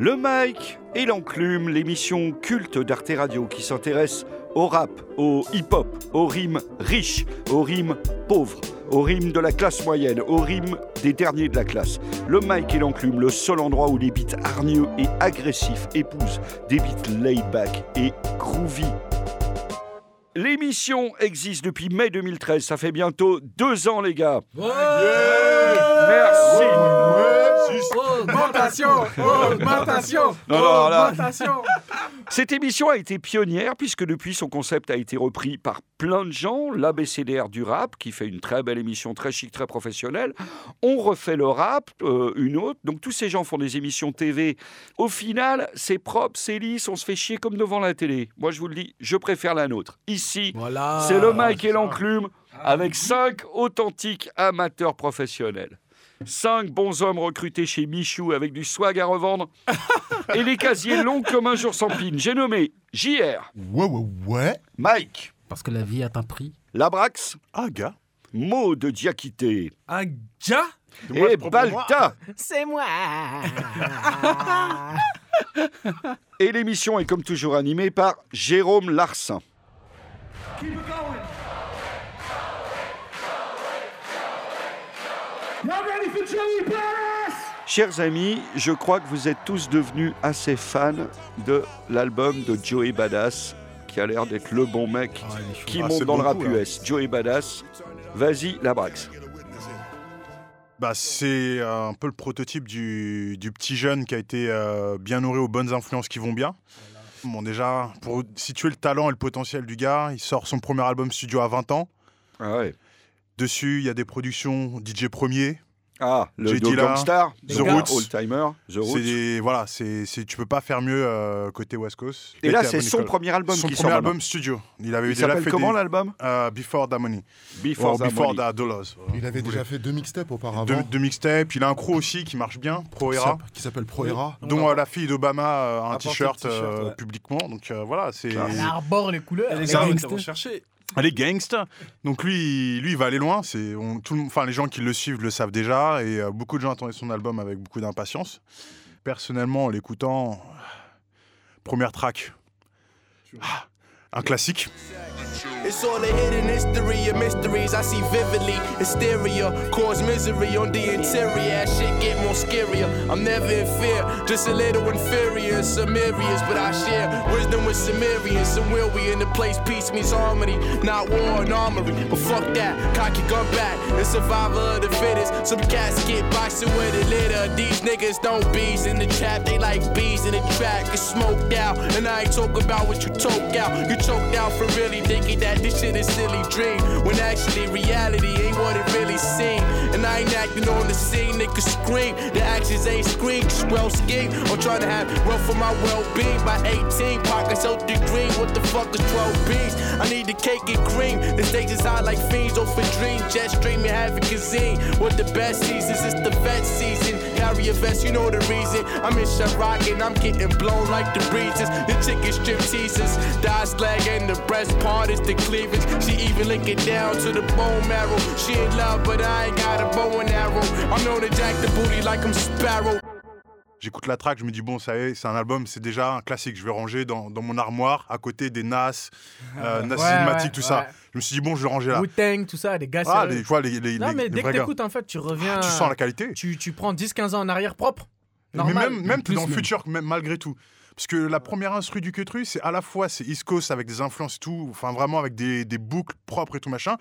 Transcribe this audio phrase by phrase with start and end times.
[0.00, 4.88] Le Mike et l'Enclume, l'émission culte d'Arte Radio qui s'intéresse au rap,
[5.18, 7.96] au hip-hop, aux rimes riches, aux rimes
[8.26, 12.00] pauvres, aux rimes de la classe moyenne, aux rimes des derniers de la classe.
[12.28, 16.40] Le Mike et l'Enclume, le seul endroit où les beats hargneux et agressifs épousent
[16.70, 18.86] des beats laid-back et groovy.
[20.34, 24.40] L'émission existe depuis mai 2013, ça fait bientôt deux ans les gars.
[26.08, 26.64] Merci.
[27.96, 28.88] Augmentation
[32.28, 36.30] Cette émission a été pionnière puisque depuis son concept a été repris par plein de
[36.30, 36.70] gens.
[36.70, 40.32] L'ABCDR du rap, qui fait une très belle émission, très chic, très professionnelle.
[40.82, 42.80] On refait le rap, euh, une autre.
[42.84, 44.56] Donc tous ces gens font des émissions TV.
[44.98, 48.28] Au final, c'est propre, c'est lisse, on se fait chier comme devant la télé.
[48.36, 49.98] Moi, je vous le dis, je préfère la nôtre.
[50.06, 52.28] Ici, Voilà c'est le Mike et l'enclume
[52.62, 55.78] avec cinq authentiques amateurs professionnels.
[56.26, 59.48] Cinq bons hommes recrutés chez Michou avec du swag à revendre
[60.34, 62.18] et les casiers longs comme un jour sans pine.
[62.18, 64.56] J'ai nommé JR, Ouais, ouais, ouais.
[64.76, 66.52] Mike, Parce que la vie a un prix.
[66.74, 67.94] Labrax, Ah, gars.
[68.34, 70.66] Mo de Diakité Un gars
[71.14, 72.14] et Balta.
[72.36, 72.84] C'est moi
[76.38, 79.40] Et l'émission est comme toujours animée par Jérôme Larsin.
[87.66, 90.92] Chers amis, je crois que vous êtes tous devenus assez fans
[91.46, 93.54] de l'album de Joey Badass,
[93.86, 95.22] qui a l'air d'être le bon mec
[95.66, 96.62] qui Ah, monte dans le rap coup, là.
[96.62, 96.80] US.
[96.84, 97.64] Joey Badass,
[98.14, 99.08] vas-y, Labrax.
[100.80, 105.20] Bah, c'est un peu le prototype du, du petit jeune qui a été euh, bien
[105.20, 106.56] nourri aux bonnes influences qui vont bien.
[107.22, 110.82] Bon, déjà, pour situer le talent et le potentiel du gars, il sort son premier
[110.82, 111.88] album studio à 20 ans.
[112.40, 112.74] Ah ouais.
[113.36, 115.60] Dessus, il y a des productions DJ Premier.
[116.00, 117.90] Ah, le Gangstar, The The Roots.
[117.94, 118.98] Old Timer, The Roots.
[119.00, 122.34] des- voilà, c'est, c'est- tu peux pas faire mieux euh, côté West Coast.
[122.42, 124.20] Et là, c'est son premier album Son qui premier sort album maintenant.
[124.20, 124.60] studio.
[124.80, 127.22] Il avait Il déjà s'appelle fait comment l'album euh, Before the Money.
[127.62, 128.96] Before, the Before the Dollars.
[129.14, 130.64] Il avait déjà fait deux mixtapes auparavant.
[130.64, 131.54] deux, deux mixtapes.
[131.54, 133.24] Il a un crew aussi qui marche bien, Pro qui Era.
[133.32, 134.38] s'appelle- qui s'appelle Pro Era.
[134.42, 136.94] dont euh, la fille d'Obama a un t-shirt euh, ouais.
[136.96, 137.38] publiquement.
[137.48, 138.30] Donc euh, voilà, c'est.
[138.30, 139.54] Elle arbore les couleurs.
[139.54, 139.86] Les C'est gars,
[140.96, 141.66] les gangsters.
[142.04, 143.42] Donc lui, lui, il va aller loin.
[143.42, 143.74] C'est
[144.10, 146.92] enfin les gens qui le suivent le savent déjà et euh, beaucoup de gens attendaient
[146.92, 148.40] son album avec beaucoup d'impatience.
[149.04, 150.42] Personnellement, en l'écoutant,
[151.64, 152.32] première track,
[153.40, 153.66] Ah,
[154.12, 154.68] un classique.
[155.62, 158.58] It's all a hidden history of mysteries I see vividly.
[158.78, 161.66] Hysteria cause misery on the interior.
[161.66, 162.88] Shit get more scarier.
[163.08, 166.42] I'm never in fear, just a little inferior areas.
[166.48, 168.48] But I share wisdom with Sumerians.
[168.48, 171.92] Somewhere we in the place peace means harmony, not war and armory.
[172.08, 173.78] But fuck that, cock your gun back.
[173.90, 175.46] The survivor of the fittest.
[175.46, 177.54] Some cats get boxing with a litter.
[177.54, 180.86] These niggas don't bees in the trap, they like bees in the trap.
[180.86, 183.90] Get smoked out, and I ain't talking about what you toke out.
[183.90, 186.80] You choked out for really thinking that this shit is silly dream.
[187.04, 189.64] When actually reality ain't what it really seemed.
[189.94, 192.14] And I ain't acting on the scene, scream.
[192.34, 194.34] The actions ain't scream, well schemed.
[194.34, 196.38] I'm trying to have wealth for my well being.
[196.44, 198.30] By 18, pockets out the green.
[198.40, 199.74] What the fuck is 12 beans?
[200.00, 201.20] I need the cake and cream.
[201.36, 203.20] The stage is high like fiends over dream.
[203.30, 204.78] Jet streaming, having cuisine.
[204.98, 207.18] What the best seasons It's the vet season.
[207.36, 208.84] Carry a vest, you know the reason.
[209.04, 211.68] I'm in Chirac and I'm getting blown like the breezes.
[211.88, 213.16] The chicken strip teasers.
[213.42, 215.84] Dodge leg and the breast part is the cleavage.
[216.04, 218.18] She even lick it down to the bone marrow.
[218.36, 220.62] She in love, but I ain't got a bow and arrow.
[220.92, 222.98] I'm known to jack the booty like I'm Sparrow.
[223.80, 226.12] J'écoute la track, je me dis bon, ça y est, c'est un album, c'est déjà
[226.16, 226.54] un classique.
[226.56, 229.08] Je vais ranger dans, dans mon armoire à côté des Nas,
[229.58, 230.86] euh, Nas Ouais, Cinematic, ouais, tout ça.
[231.12, 232.00] Je me suis dit bon, je vais ranger là.
[232.00, 234.42] Wu-Tang, tout ça, des gars Ah, les, vois, les, les, Non, les- mais les dès
[234.42, 235.60] que t'écoutes, en fait, tu reviens.
[235.60, 236.32] tu sens la qualité.
[236.34, 238.06] Tu, tu prends 10-15 ans en arrière propre.
[238.52, 240.56] Mais même, même Plus dans le futur, même malgré tout.
[241.00, 243.86] Parce que la première instru du Quetru, c'est à la fois c'est East Coast avec
[243.86, 246.98] des influences et tout, enfin vraiment avec des, des boucles propres et tout machin,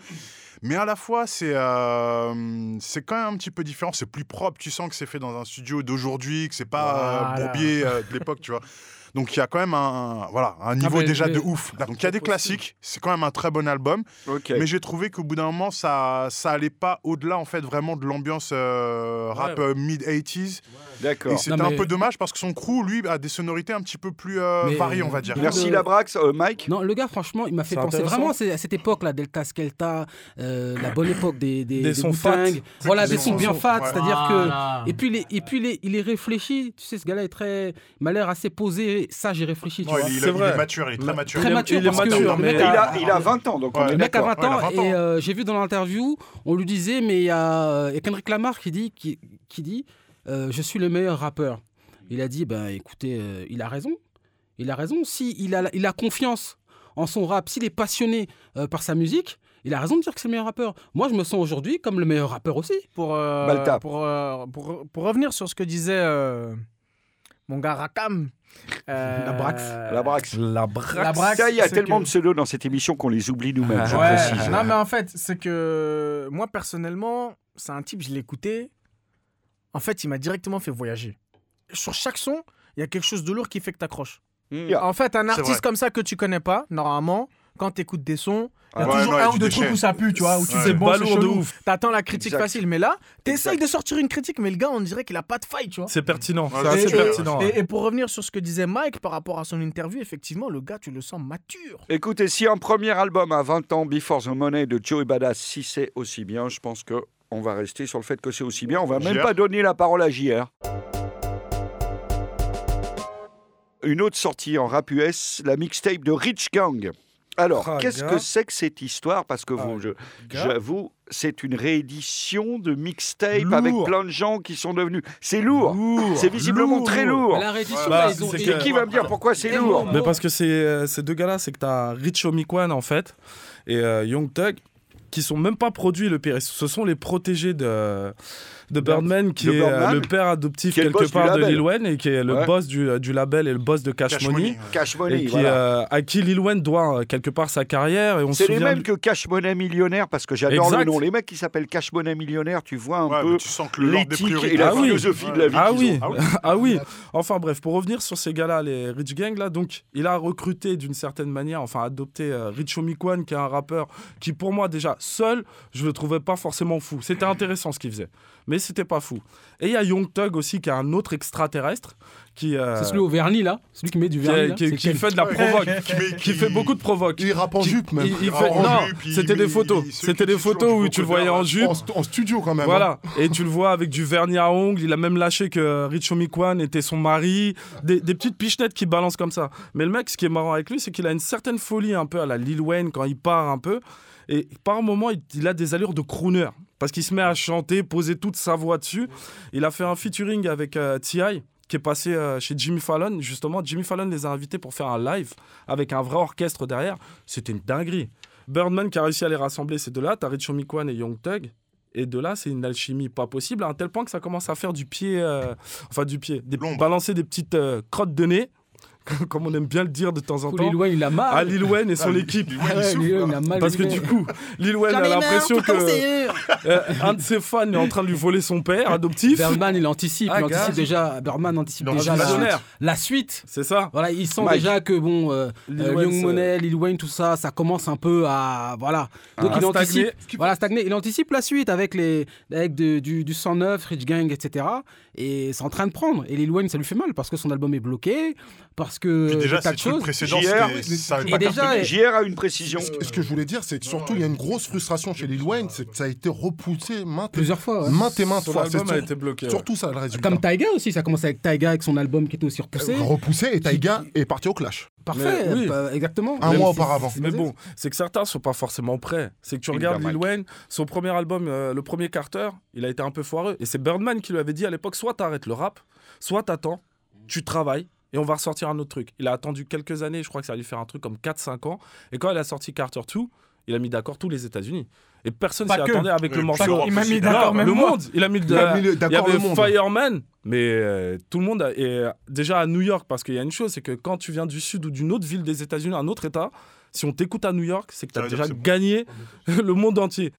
[0.62, 4.24] mais à la fois c'est euh, c'est quand même un petit peu différent, c'est plus
[4.24, 7.42] propre, tu sens que c'est fait dans un studio d'aujourd'hui, que c'est pas euh.
[7.42, 8.62] Bourbier euh, de l'époque, tu vois.
[9.16, 11.74] Donc il y a quand même un, voilà, un niveau mais- déjà mais- de ouf.
[11.88, 14.04] Donc il y a des classiques, c'est quand même un très bon album,
[14.50, 17.96] mais j'ai trouvé qu'au bout d'un moment ça ça allait pas au-delà en fait vraiment
[17.96, 19.66] de l'ambiance euh, rap Ouais.
[19.66, 20.62] euh, mid 80s.
[21.02, 21.32] D'accord.
[21.32, 23.82] Et c'était un mais- peu dommage parce que son crew, lui, a des sonorités un
[23.82, 25.36] petit peu plus euh, variées, on va dire.
[25.38, 26.18] Merci de- Labrax.
[26.18, 29.44] Euh, Mike Non, le gars, franchement, il m'a fait penser vraiment à cette époque-là, Delta
[29.46, 30.06] Skelta,
[30.40, 32.44] euh, la bonne époque des, des, Des sons fat.
[32.44, 32.62] Wu-Tang.
[32.82, 33.88] Voilà, Des des sons sons- bien fat, ouais.
[33.92, 34.90] c'est-à-dire que.
[34.90, 37.24] Et puis, il est, et puis il, est, il est réfléchi, tu sais, ce gars-là
[37.24, 37.70] est très.
[37.70, 40.10] Il m'a l'air assez posé, sage et réfléchi, tu Ouais, vois.
[40.10, 41.40] il, est, il mature, il est très mature.
[41.42, 43.88] Très Il est- mature, il est mais- il a- il a 20 ans, donc on
[43.88, 44.36] est Le mec a d'accord.
[44.36, 47.02] 20 ans Ouais, il a 20 et euh, j'ai vu dans l'interview, on lui disait,
[47.02, 49.86] mais il y a, il y a Kendrick Lamar qui dit, qui, qui dit
[50.28, 51.62] euh, Je suis le meilleur rappeur.
[52.10, 53.92] Il a dit, ben écoutez, euh, il a raison.
[54.58, 55.04] Il a raison.
[55.04, 56.58] Si il a, il a confiance
[56.96, 60.14] en son rap, s'il est passionné euh, par sa musique, il a raison de dire
[60.16, 60.74] que c'est le meilleur rappeur.
[60.94, 62.74] Moi, je me sens aujourd'hui comme le meilleur rappeur aussi.
[62.96, 63.78] Pour, euh, Balta.
[63.80, 66.56] pour, euh, pour, pour revenir sur ce que disait euh,
[67.50, 68.30] mon gars Rakam.
[68.90, 69.62] euh, La Brax.
[69.92, 70.34] La Brax.
[70.36, 70.96] La braque.
[70.96, 73.30] La Brax, Ça, il y a tellement que- de pseudos dans cette émission qu'on les
[73.30, 74.50] oublie nous-mêmes, je Ouais, précise.
[74.50, 78.72] non, mais en fait, c'est que moi, personnellement, c'est un type, je l'ai écouté.
[79.74, 81.18] En fait, il m'a directement fait voyager.
[81.74, 82.42] Sur chaque son,
[82.78, 84.22] il y a quelque chose de lourd qui fait que t'accroches.
[84.52, 84.74] Mm.
[84.82, 88.50] En fait, un artiste comme ça que tu connais pas, normalement, quand t'écoutes des sons,
[88.76, 90.38] il y a Ouais, toujours non, un ou deux trucs où ça pue, tu vois,
[90.40, 90.62] où tu Ouais.
[90.64, 91.38] fais bon, c'est de chelou.
[91.40, 91.62] ouf.
[91.66, 92.40] T'attends la critique Exact.
[92.44, 95.24] facile, mais là, t'essayes de sortir une critique, mais le gars, on dirait qu'il a
[95.24, 95.90] pas de faille, tu vois.
[95.90, 96.50] C'est pertinent.
[96.50, 96.98] C'est assez sûr.
[97.04, 97.42] pertinent.
[97.42, 100.50] Et, et pour revenir sur ce que disait Mike par rapport à son interview, effectivement,
[100.50, 101.80] le gars, tu le sens mature.
[101.90, 105.64] Écoutez, si un premier album à 20 ans, Before the Money de Joey Badass, si
[105.64, 106.94] c'est aussi bien, je pense que
[107.32, 108.80] on va rester sur le fait que c'est aussi bien.
[108.82, 109.22] On va même JR.
[109.24, 110.48] pas donner la parole à JR.
[113.84, 116.92] Une autre sortie en rap US, la mixtape de Rich Gang.
[117.40, 119.26] Alors, Ah, qu'est-ce que c'est que cette histoire?
[119.26, 120.44] Parce que Ah, vous, je- gars.
[120.48, 123.54] j'avoue, c'est une réédition de mixtape Lourd.
[123.56, 125.02] avec plein de gens qui sont devenus.
[125.22, 125.74] C'est lourd.
[125.74, 126.86] Lourd, C'est visiblement lourd.
[126.88, 127.38] très lourd.
[127.40, 128.30] La réédition, bah, ils ont.
[128.32, 129.88] c'est Et que- qui va me dire pourquoi c'est lourd?
[129.92, 133.16] Mais parce que c'est euh, ces deux gars-là, c'est que t'as Rich Omikwan en fait
[133.68, 134.58] et euh, Young Thug
[135.12, 136.38] qui sont même pas produits le pire.
[136.40, 138.14] Ce sont les protégés de,
[138.72, 141.40] de Birdman qui De est euh, Birdman, le père adoptif qui boss quelque part de
[141.42, 141.54] label.
[141.56, 142.46] Lil Wayne et qui est le Ouais.
[142.46, 144.40] boss du, du label et le boss de Cash, Cash Money.
[144.42, 144.58] Money.
[144.72, 145.54] Cash Money, Et qui, voilà.
[145.54, 148.48] euh, à qui Lil Wayne doit euh, quelque part sa carrière et on se C'est
[148.50, 150.80] les souvient mêmes que Cash Money Millionnaire, parce que j'adore Exact.
[150.80, 151.00] le nom.
[151.00, 154.70] Les mecs qui s'appellent Cash Money Millionnaire, tu vois un Ouais, peu l'éthique et la
[154.70, 154.84] Ah oui.
[154.84, 156.00] philosophie de la vie Ah oui.
[156.02, 156.14] ont.
[156.44, 156.78] ah oui.
[157.14, 160.78] Enfin bref, pour revenir sur ces gars-là, les Rich Gang là, donc il a recruté
[160.78, 163.88] d'une certaine manière, enfin adopté euh, Rich Omikwan qui est un rappeur
[164.20, 165.44] qui pour moi déjà seul,
[165.74, 167.00] je le trouvais pas forcément fou.
[167.02, 168.10] C'était intéressant ce qu'il faisait,
[168.50, 169.20] mais c'était pas fou.
[169.62, 171.96] Et il y a Young Thug aussi qui est un autre extraterrestre
[172.36, 174.48] qui euh, C'est celui au vernis, là Celui qui met du qui, vernis.
[174.50, 176.80] là qui- C'est qui fait de la provoque, Qui met- qui qui- fait beaucoup de
[176.80, 177.20] provoque.
[177.20, 178.06] Il rappe en jupe même.
[178.06, 178.80] il- il fait- en non,
[179.14, 179.84] c'était des photos.
[179.92, 181.68] C'était des photos où tu le voyais en crocodile, jupe.
[181.70, 182.62] En, st- en studio quand même.
[182.62, 182.66] hein.
[182.66, 185.86] Voilà, et tu le vois avec du vernis à ongles, il a même lâché que
[185.88, 189.50] Rich Omikwan était son mari, des, des petites pichenettes qui balancent comme ça.
[189.74, 191.94] Mais le mec, ce qui est marrant avec lui, c'est qu'il a une certaine folie
[191.94, 193.82] un peu à la Lil Wayne quand il part un peu,
[194.30, 197.34] et par moment, il, il a des allures de crooner, parce qu'il se met à
[197.34, 199.10] chanter, poser toute sa voix dessus.
[199.52, 203.20] Il a fait un featuring avec euh, T.I., qui est passé euh, chez Jimmy Fallon,
[203.22, 203.62] justement.
[203.64, 205.34] Jimmy Fallon les a invités pour faire un live
[205.68, 206.98] avec un vrai orchestre derrière.
[207.26, 208.10] C'était une dinguerie.
[208.48, 210.16] Birdman qui a réussi à les rassembler, ces deux-là.
[210.16, 211.52] T'as Rich Omikwan et Young Thug.
[211.94, 214.50] Et de là, c'est une alchimie pas possible, à un tel point que ça commence
[214.50, 215.56] à faire du pied, euh,
[215.90, 218.52] enfin du pied, des, balancer des petites euh, crottes de nez,
[219.30, 221.38] comme on aime bien le dire de temps en temps, Lil Wayne, il a mal.
[221.38, 222.50] à Lil Wayne et son Ah, équipe.
[222.50, 223.60] Lil Wayne, Ah il ouais, souffre, Lil Wayne, il a mal.
[223.60, 224.26] Parce que du coup,
[224.60, 225.72] Lil Wayne a l'impression que
[226.66, 229.38] euh, un de ses fans est en train de lui voler son père adoptif.
[229.38, 230.30] Birdman, il anticipe.
[230.34, 230.74] Ah, il anticipe gars.
[230.76, 231.22] déjà.
[231.22, 232.16] Birdman anticipe Il déjà
[232.80, 233.44] la, suite.
[233.48, 233.90] C'est ça.
[233.94, 234.60] Voilà, ils sentent Mike.
[234.62, 237.88] déjà que bon, euh, Lil euh, Wayne, Young Money, Lil Wayne, tout ça, ça commence
[237.88, 239.10] un peu à voilà.
[239.42, 240.12] Donc il anticipe, stagner.
[240.38, 240.86] voilà, stagner.
[240.86, 244.66] Il anticipe la suite avec les, avec de- du, du 109, Rich Gang, etc.
[245.22, 246.24] Et c'est en train de prendre.
[246.30, 248.36] Et Lil Wayne, ça lui fait mal parce que son album est bloqué,
[248.78, 250.16] parce que Puis déjà, des tas ces de trucs choses.
[250.16, 251.84] c'était- ça et déjà.
[251.84, 252.80] JR a une précision.
[252.80, 254.68] Ce que- ce que je voulais dire, c'est que surtout, il y a une grosse
[254.68, 257.84] frustration chez Lil Wayne, c'est que ça a été repoussé maintes, Plusieurs fois.
[257.84, 257.90] ouais.
[257.92, 258.66] maintes et maintes Son fois.
[258.70, 259.46] C'est album a été bloqué.
[259.48, 259.52] ouais.
[259.52, 260.30] surtout ça le résultat.
[260.30, 262.94] Comme Taiga aussi, ça commence avec Taiga avec son album qui était aussi repoussé.
[262.96, 264.90] Euh, repoussé et Taiga est parti au clash.
[265.06, 265.68] Parfait, Mais oui.
[265.72, 266.38] euh, exactement.
[266.42, 267.10] Un mois auparavant.
[267.10, 269.32] c'est- Mais c'est- bon, c'est que certains sont pas forcément prêts.
[269.42, 270.18] C'est que tu regardes Lil.
[270.18, 273.56] Wayne, son premier album, euh, le premier Carter, il a été un peu foireux.
[273.60, 275.80] Et c'est Birdman qui lui avait dit à l'époque soit t'arrêtes le rap,
[276.20, 276.82] soit t'attends,
[277.28, 279.10] tu travailles et on va ressortir un autre truc.
[279.20, 281.18] Il a attendu quelques années, je crois que ça a dû faire un truc comme
[281.18, 281.80] 4-5 ans.
[282.12, 283.22] Et quand il a sorti Carter 2,
[283.68, 284.88] il a mis d'accord tous les États-Unis.
[285.26, 286.84] Et personne s'y attendait avec le pas morceau.
[286.88, 289.56] Il m'a mis d'accord même le monde, il a mis d'accord avait le monde.
[289.56, 293.36] Fireman, mais euh, tout le monde a- et euh, déjà à New York parce qu'il
[293.36, 295.44] y a une chose, c'est que quand tu viens du sud ou d'une autre ville
[295.44, 296.50] des États-Unis, un autre État,
[296.94, 299.06] si on t'écoute à New York, c'est que tu as déjà gagné
[299.48, 300.32] le monde entier.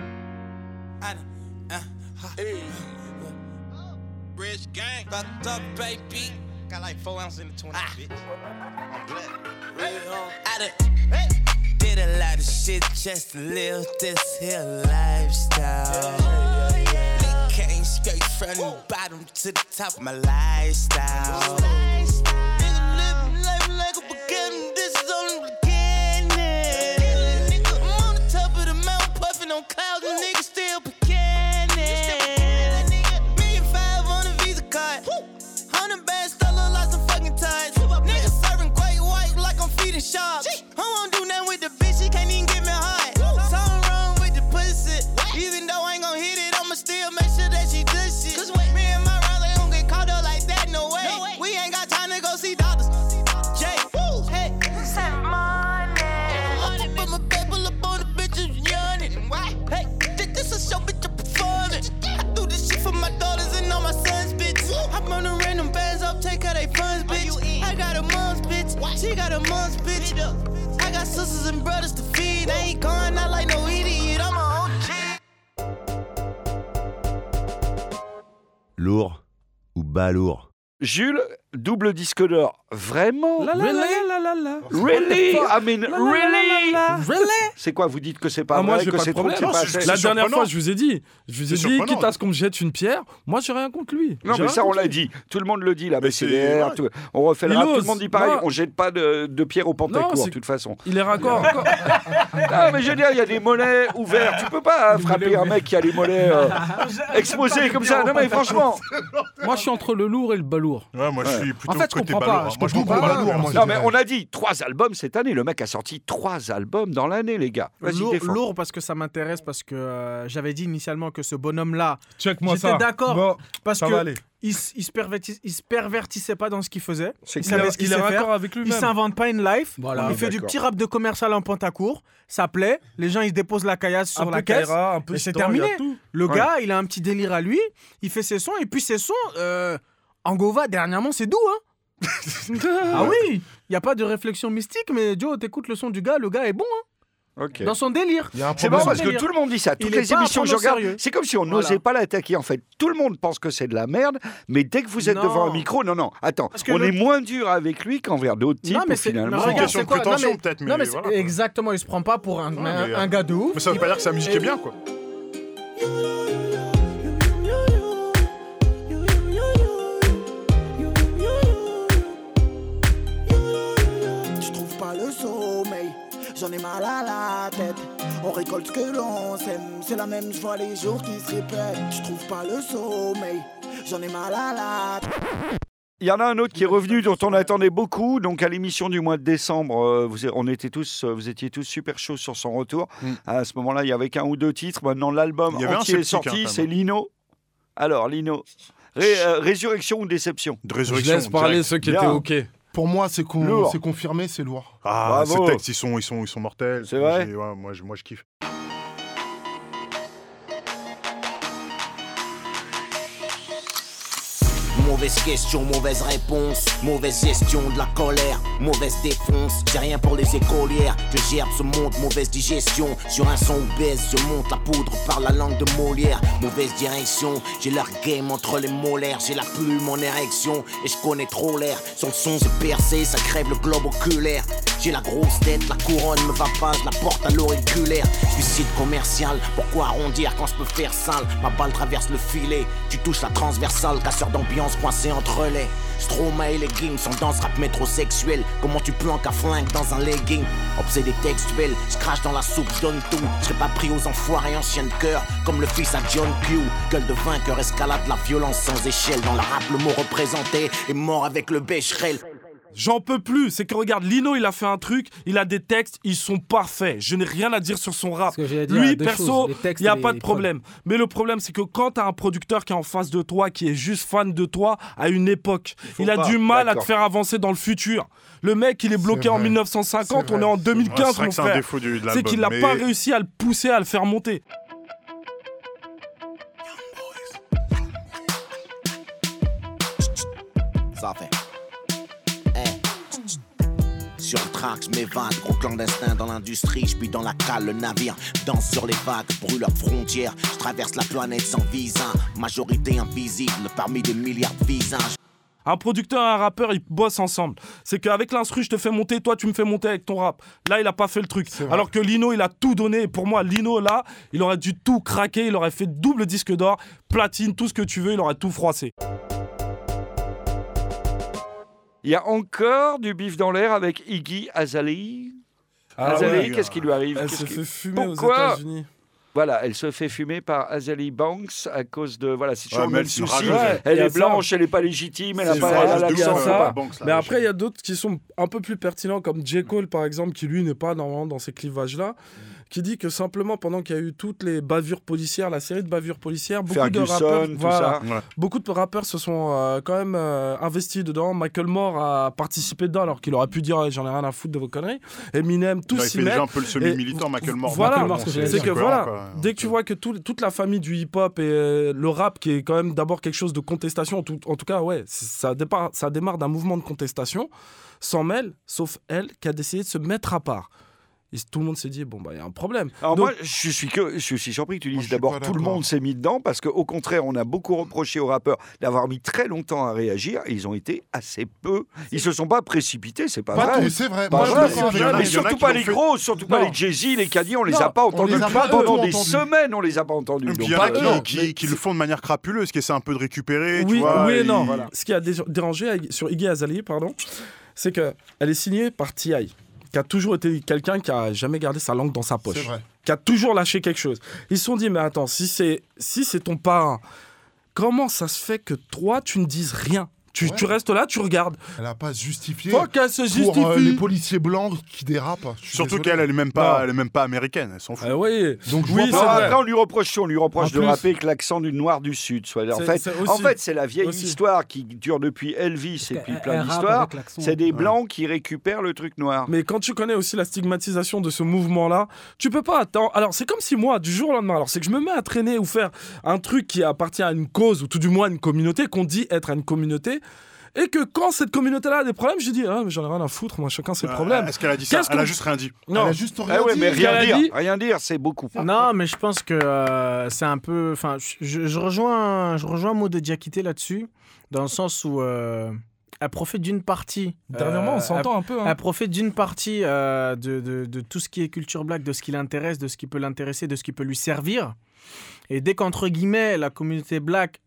[4.41, 6.33] Rich gang, fucked up, baby.
[6.71, 7.95] Got like four ounces in the 20, ah.
[7.95, 8.11] bitch.
[8.91, 9.29] I'm black.
[10.47, 16.19] I done did a lot of shit just to live this here lifestyle.
[16.71, 21.40] Nigga came straight from the bottom to the top of my lifestyle.
[80.81, 81.23] Jules,
[81.55, 82.57] double disque d'or.
[82.73, 83.43] Vraiment?
[83.45, 84.61] La la la.
[84.71, 85.33] Really?
[85.33, 86.73] I mean, really?
[87.09, 87.29] Really?
[87.57, 89.39] C'est quoi Vous dites que c'est pas Ah, moi, vrai, que c'est trop, que problème.
[89.41, 91.85] c'est pas assez La dernière fois, je vous ai dit, je vous ai dit, surprenant.
[91.87, 94.17] quitte à ce qu'on me jette une pierre, moi, j'ai rien contre lui.
[94.25, 95.11] Non, mais ça, on l'a dit.
[95.31, 96.75] Tout le monde le dit, la Mais c'est- BCDR.
[96.77, 97.67] tout- On refait le rap.
[97.67, 98.35] Tout le monde dit pareil.
[98.45, 100.77] On jette pas de, de pierre au Panthécourt, Non, de c'est- toute façon.
[100.87, 101.43] Il est raccord.
[102.53, 104.37] Ah, mais je veux dire, il y a des mollets ouverts.
[104.45, 106.49] Tu peux pas frapper un mec qui a les mollets euh,
[107.15, 108.03] exposés comme ça.
[108.05, 108.77] Non, mais franchement.
[109.45, 110.89] Moi, je suis entre le lourd et le balourd.
[110.95, 113.53] Ouais, moi, je suis plutôt En fait, côté comprends pas, Moi, je comprends pas.
[113.55, 115.35] Non, mais on a dit trois albums cette année.
[115.35, 117.71] Le mec a sorti trois albums dans l'année, les gars.
[117.81, 121.35] Vas-y, Lourd, lourd parce que ça m'intéresse, parce que euh, j'avais dit initialement que ce
[121.37, 122.77] bonhomme-là, Check-moi J'étais ça.
[122.77, 123.15] d'accord.
[123.15, 124.15] Bon, parce ça que va aller.
[124.43, 127.13] il, il se pervertis- il se pervertissait pas dans ce qu'il faisait.
[127.25, 128.31] C'est Il savait ce qu'il faire.
[128.31, 129.75] avec Il s'invente pas une life.
[129.79, 130.09] Voilà.
[130.11, 132.03] il fait du petit rap de commercial en Pentacourt.
[132.29, 132.79] Ça plaît.
[132.97, 134.67] Les gens, ils déposent la caillasse sur un la peu caisse.
[134.69, 135.67] Kaira, un peu et c'est terminé.
[135.77, 135.97] tout.
[136.13, 136.37] Le Ouais.
[136.37, 137.59] gars, il a un petit délire à lui.
[138.03, 138.53] Il fait ses sons.
[138.61, 139.77] Et puis ses sons, euh,
[140.25, 141.39] Angova, dernièrement, c'est doux.
[141.49, 141.59] Hein
[142.95, 146.01] ah oui Il n'y a pas de réflexion mystique, mais Joe, t'écoutes le son du
[146.03, 146.65] gars, le gars est bon
[147.39, 148.31] hein, dans son délire.
[148.57, 149.77] C'est marrant parce que tout le monde dit ça.
[149.77, 151.57] Toutes les émissions que je regarde, c'est comme si on Voilà.
[151.57, 152.37] n'osait pas l'attaquer.
[152.37, 155.09] En fait, tout le monde pense que c'est de la merde, mais dès que vous
[155.09, 155.23] êtes Non.
[155.23, 158.03] devant un micro, non, non, attends, Parce que on le- est moins dur avec lui
[158.03, 158.77] qu'envers d'autres types.
[158.77, 159.37] non, mais c'est finalement.
[159.39, 161.17] mais C'est une question de prétention, peut-être, mais Non, mais c'est- voilà, quoi.
[161.17, 163.53] exactement, il se prend pas pour un, Non, un- mais, un euh, gars de ouf.
[163.55, 164.75] Mais ça veut pas dire que sa musique est bien, quoi.
[176.41, 177.77] J'en ai mal à la tête.
[178.25, 181.35] On récolte ce que l'on sème, c'est la même, je vois les jours qui se
[181.37, 181.79] répètent.
[181.91, 183.41] Je trouve pas le sommeil,
[183.87, 185.59] j'en ai mal à la tête.
[186.03, 188.21] Il y en a un autre qui est revenu dont on attendait beaucoup.
[188.21, 191.51] Donc à l'émission du mois de décembre, euh, vous, on était tous, euh, vous étiez
[191.51, 192.89] tous super chauds sur son retour.
[193.03, 193.13] Mm.
[193.27, 194.83] À ce moment-là, il y avait qu'un ou deux titres.
[194.83, 196.45] Maintenant, l'album entier est hein, sorti.
[196.45, 196.65] quand c'est.
[196.65, 197.11] Lino.
[197.77, 198.45] Alors, Lino,
[198.97, 200.59] Ré- euh, résurrection ou déception?
[200.65, 201.69] De Je laisse parler direct.
[201.69, 202.01] ceux qui Bien.
[202.01, 202.47] étaient OK.
[202.73, 203.45] Pour moi, c'est con-
[203.81, 204.79] confirmé, c'est lourd.
[204.85, 205.47] Ah, Bravo.
[205.47, 206.85] ces textes, ils sont, ils sont, ils sont mortels.
[206.87, 208.25] C'est vrai ouais, moi, je, moi, je kiffe.
[215.01, 219.65] Mauvaise question, mauvaise réponse, mauvaise gestion de la colère, mauvaise défonce.
[219.73, 222.95] J'ai rien pour les écolières, je gerbe ce monde, mauvaise digestion.
[223.09, 226.21] Sur un son obèse, je monte la poudre par la langue de Molière.
[226.43, 230.97] Mauvaise direction, j'ai leur game entre les molaires, j'ai la plume en érection et je
[231.03, 231.79] connais trop l'air.
[231.97, 234.45] Sur le son, c'est percé, ça crève le globe oculaire.
[234.83, 238.07] J'ai la grosse tête, la couronne me va pas, je la porte à l'auriculaire.
[238.33, 241.27] Suicide commercial, pourquoi arrondir quand je peux faire sale?
[241.43, 245.67] Ma balle traverse le filet, tu touches la transversale, casseur d'ambiance coincé entre les.
[245.99, 248.43] Stromae et les games sont dans ce rap métrosexuel.
[248.63, 250.45] Comment tu planques à flingue dans un legging?
[250.79, 253.21] Obsédé textuel, je crache dans la soupe, je donne tout.
[253.47, 256.59] Je pas pris aux enfoirés anciens de cœur, comme le fils à John Q.
[256.91, 259.21] Gueule de vainqueur, escalade la violence sans échelle.
[259.21, 262.19] Dans la rap, le mot représenté est mort avec le bécherel.
[262.75, 263.51] J'en peux plus.
[263.51, 266.39] C'est que regarde, Lino, il a fait un truc, il a des textes, ils sont
[266.39, 267.01] parfaits.
[267.01, 268.35] Je n'ai rien à dire sur son rap.
[268.37, 270.61] Lui, perso, il n'y a pas de problème.
[270.85, 273.51] Mais le problème, c'est que quand t'as un producteur qui est en face de toi,
[273.51, 276.69] qui est juste fan de toi, à une époque, faut il a pas, du mal
[276.69, 278.09] à te faire avancer dans le futur.
[278.43, 279.45] Le mec, il est bloqué en vrai.
[279.45, 281.65] 1950, C'est on est en Ouais, 2015, c'est vrai mon frère.
[282.13, 284.43] C'est qu'il n'a pas réussi à le pousser, à le faire monter.
[291.01, 291.40] Ça fait.
[294.71, 298.15] Track, je m'évade, gros clandestin dans l'industrie, je puis dans la cale, le navire
[298.47, 302.05] danse sur les vagues, brûle leurs frontières, je traverse la planète sans visa,
[302.39, 305.17] majorité invisible parmi des milliards de visages.
[305.67, 307.57] Un producteur et un rappeur, ils bossent ensemble.
[307.85, 310.43] C'est qu'avec l'instru, je te fais monter, toi, tu me fais monter avec ton rap.
[310.69, 311.49] Là, il a pas fait le truc.
[311.71, 313.03] Alors que Lino, il a tout donné.
[313.03, 315.47] Et pour moi, Lino, là, il aurait dû tout craquer.
[315.49, 316.79] Il aurait fait double disque d'or,
[317.11, 318.15] platine, tout ce que tu veux.
[318.15, 318.95] Il aurait tout froissé.
[322.05, 325.31] Il y a encore du bif dans l'air avec Iggy Azalea.
[325.97, 326.51] Ah Azalea, ouais.
[326.51, 328.87] qu'est-ce qui lui arrive Elle se qui- fait fumer Pourquoi aux États-Unis.
[329.33, 332.29] Voilà, elle se fait fumer par Azalea Banks à cause de.
[332.31, 333.33] Voilà, c'est toujours Ouais, même souci.
[333.49, 333.99] rageuse, elle.
[334.01, 334.19] Est ça.
[334.19, 336.33] blanche, elle n'est pas légitime, elle n'a pas l'accent.
[336.35, 336.51] ouf, ça.
[336.51, 336.73] faut pas.
[336.73, 339.21] Banks, là, Mais ouais, après, il y a d'autres qui sont un peu plus pertinents,
[339.21, 339.63] comme J.
[339.65, 342.17] Cole, par exemple, qui lui n'est pas normalement dans ces clivages-là,
[342.71, 345.83] qui dit que simplement pendant qu'il y a eu toutes les bavures policières, la série
[345.83, 348.01] de bavures policières, beaucoup de rappeurs, tout voilà, ça.
[348.15, 348.21] Ouais.
[348.37, 351.35] beaucoup de rappeurs se sont euh, quand même euh, investis dedans.
[351.35, 354.31] Michael Moore a participé dedans alors qu'il aurait pu dire eh, j'en ai rien à
[354.33, 355.01] foutre de vos conneries.
[355.35, 356.39] Eminem, tous s'y mettent.
[356.39, 357.75] un peu le semi-militant, Michael Moore.
[357.75, 359.31] Voilà, c'est que voilà, quoi.
[359.43, 362.39] dès que tu vois que tout- toute la famille du hip-hop et euh, le rap,
[362.39, 365.03] qui est quand même d'abord quelque chose de contestation, en tout, en tout cas, ouais,
[365.07, 367.51] ça démarre, ça démarre d'un mouvement de contestation,
[367.99, 370.71] s'en mêle, sauf elle qui a décidé de se mettre à part.
[371.33, 372.91] Et tout le monde s'est dit, bon, bah, il y a un problème.
[373.01, 375.61] Alors Donc- moi, je suis, que, je suis surpris que tu dises d'abord tout le
[375.63, 379.21] monde s'est mis dedans parce qu'au contraire, on a beaucoup reproché aux rappeurs d'avoir mis
[379.21, 381.85] très longtemps à réagir et ils ont été assez peu.
[382.11, 383.91] Ils se sont pas précipités, c'est pas, Pas vrai.
[383.91, 384.09] c'est.
[384.09, 385.93] Pas Moi, je mais surtout pas les fait.
[385.93, 388.49] gros, surtout pas les Jay-Z, les Kanye, on les Non, a pas entendus les a
[388.51, 390.49] pas pendant des semaines, on les a pas entendus.
[390.59, 391.21] Il y en a pas qui, eux.
[391.47, 393.85] qui- qui le font de manière crapuleuse, qui essaient un peu de récupérer.
[393.87, 394.67] tu Oui, vois, oui et et non.
[394.93, 397.15] Ce qui a dé- dérangé sur Iggy Azalea, pardon,
[397.75, 399.55] c'est qu'elle est signée par T.I.,
[399.93, 402.83] qui a toujours été quelqu'un qui a jamais gardé sa langue dans sa poche, vrai.
[403.05, 404.19] qui a toujours lâché quelque chose.
[404.51, 407.01] Ils se sont dit, mais attends, si c'est si c'est ton parrain,
[407.75, 410.09] comment ça se fait que toi, tu ne dises rien?
[410.33, 410.51] Tu, Ouais.
[410.57, 411.57] tu restes là, tu regardes.
[411.79, 413.91] Elle a pas justifié Faut qu'elle se pour euh, justifie.
[413.91, 415.55] les policiers blancs qui dérapent.
[415.63, 416.85] Surtout qu'elle, elle est même pas, Non.
[416.85, 418.07] elle est même pas américaine, elle s'en fout.
[418.11, 419.35] Ah oui, Donc je Oui, vois c'est Non, pas.
[419.35, 419.45] vrai.
[419.45, 420.87] après, on lui reproche, on lui reproche En de plus.
[420.87, 422.47] rapper avec l'accent du noir du Sud.
[422.47, 422.71] Soit.
[422.73, 424.25] En fait, c'est en fait, c'est la vieille aussi.
[424.27, 427.09] histoire qui dure depuis Elvis et puis Elle- plein elle d'histoires.
[427.39, 429.47] C'est des blancs qui récupèrent le truc noir.
[429.49, 432.07] Mais quand tu connais aussi la stigmatisation de ce mouvement-là,
[432.39, 433.11] tu peux pas attendre.
[433.15, 435.11] Alors, c'est comme si moi, du jour au lendemain, alors c'est que je me mets
[435.11, 435.91] à traîner ou faire
[436.25, 439.05] un truc qui appartient à une cause, ou tout du moins à une communauté, qu'on
[439.05, 440.21] dit être à une communauté,
[440.77, 443.25] et que quand cette communauté-là a des problèmes, je dis, ah, mais j'en ai rien
[443.25, 444.47] à foutre, moi, chacun ses Euh, problèmes.
[444.47, 445.01] Est-ce qu'elle a dit ça?
[445.11, 445.73] Elle a juste rien dit.
[445.89, 446.81] Elle Non, a juste Eh rien ouais, dit.
[446.81, 448.49] mais rien dire, dit- rien dire, c'est beaucoup.
[448.55, 450.91] Non, mais je pense que euh, c'est un peu.
[450.93, 454.09] Enfin, je, je rejoins, je rejoins mot de Diakité là-dessus,
[454.51, 455.73] dans le sens où euh,
[456.21, 457.35] elle profite d'une partie.
[457.49, 458.61] dernièrement, euh, on s'entend un peu.
[458.61, 458.65] hein.
[458.69, 462.13] Elle profite d'une partie euh, de, de- de tout ce qui est culture black, de
[462.13, 464.75] ce qui l'intéresse, de ce qui peut l'intéresser, de ce qui peut lui servir.
[465.49, 467.61] Et dès qu'entre guillemets, la communauté black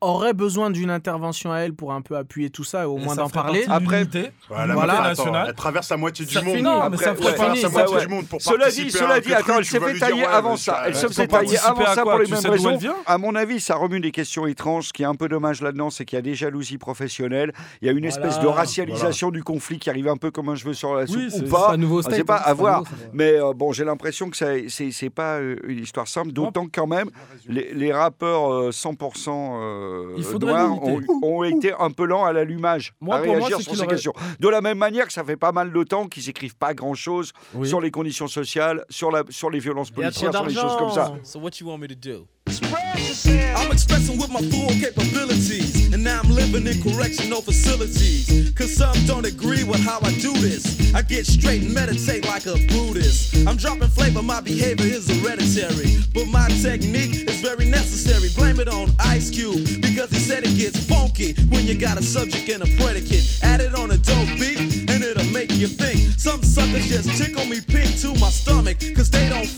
[0.00, 3.02] aurait besoin d'une intervention à elle pour un peu appuyer tout ça, et au Et
[3.04, 3.64] moins d'en parler.
[3.68, 4.30] Après- l'unité.
[4.48, 4.92] Voilà, Voilà.
[4.94, 5.46] attends, National.
[5.48, 6.58] elle traverse la moitié du Ça monde.
[6.62, 8.06] mais Après, ça ouais, ferait Elle traverse partie la ça, moitié ouais.
[8.06, 10.82] du monde pour Cela dit, cela dit, truc, attends, elle s'est fait tailler avant ça.
[10.86, 12.78] Elle ça- se fait tailler avant ça pour les mêmes raisons.
[13.06, 14.88] À mon avis, ça remue des questions étranges.
[14.88, 17.52] Ce qui est un peu dommage là-dedans, c'est qu'il y a des jalousies professionnelles.
[17.82, 20.54] Il y a une espèce de racialisation du conflit qui arrive un peu comme un
[20.54, 21.74] cheveu sur la soupe Oui, ou c'est- pas.
[22.10, 22.82] C'est pas hein, à voir.
[23.12, 26.86] Mais euh, bon, j'ai l'impression que c'est pas euh, une histoire simple, d'autant que quand
[26.86, 27.10] même,
[27.48, 30.78] les, rappeurs euh, 100% euh, Il faudrait noirs
[31.22, 34.12] ont, été un peu lents à l'allumage, à moi, réagir sur ces aurait- questions.
[34.40, 37.32] De la même manière que ça fait pas mal de temps qu'ils écrivent pas grand-chose
[37.54, 37.68] Oui.
[37.68, 40.96] sur les conditions sociales, sur, la, sur les violences policières, sur les choses comme ça.
[41.08, 41.18] d'argent.
[41.24, 42.26] So what you want me to do?
[43.08, 48.52] I'm expressing with my full capabilities, and now I'm living in correctional facilities.
[48.54, 50.92] Cause some don't agree with how I do this.
[50.94, 53.46] I get straight and meditate like a Buddhist.
[53.46, 55.96] I'm dropping flavor, my behavior is hereditary.
[56.12, 58.28] But my technique is very necessary.
[58.36, 62.02] Blame it on Ice Cube, because he said it gets funky when you got a
[62.02, 63.24] subject and a predicate.
[63.42, 65.96] Add it on a dope beat, and it'll make you think.
[66.20, 69.48] Some suckers just tickle me pink to my stomach, cause they don't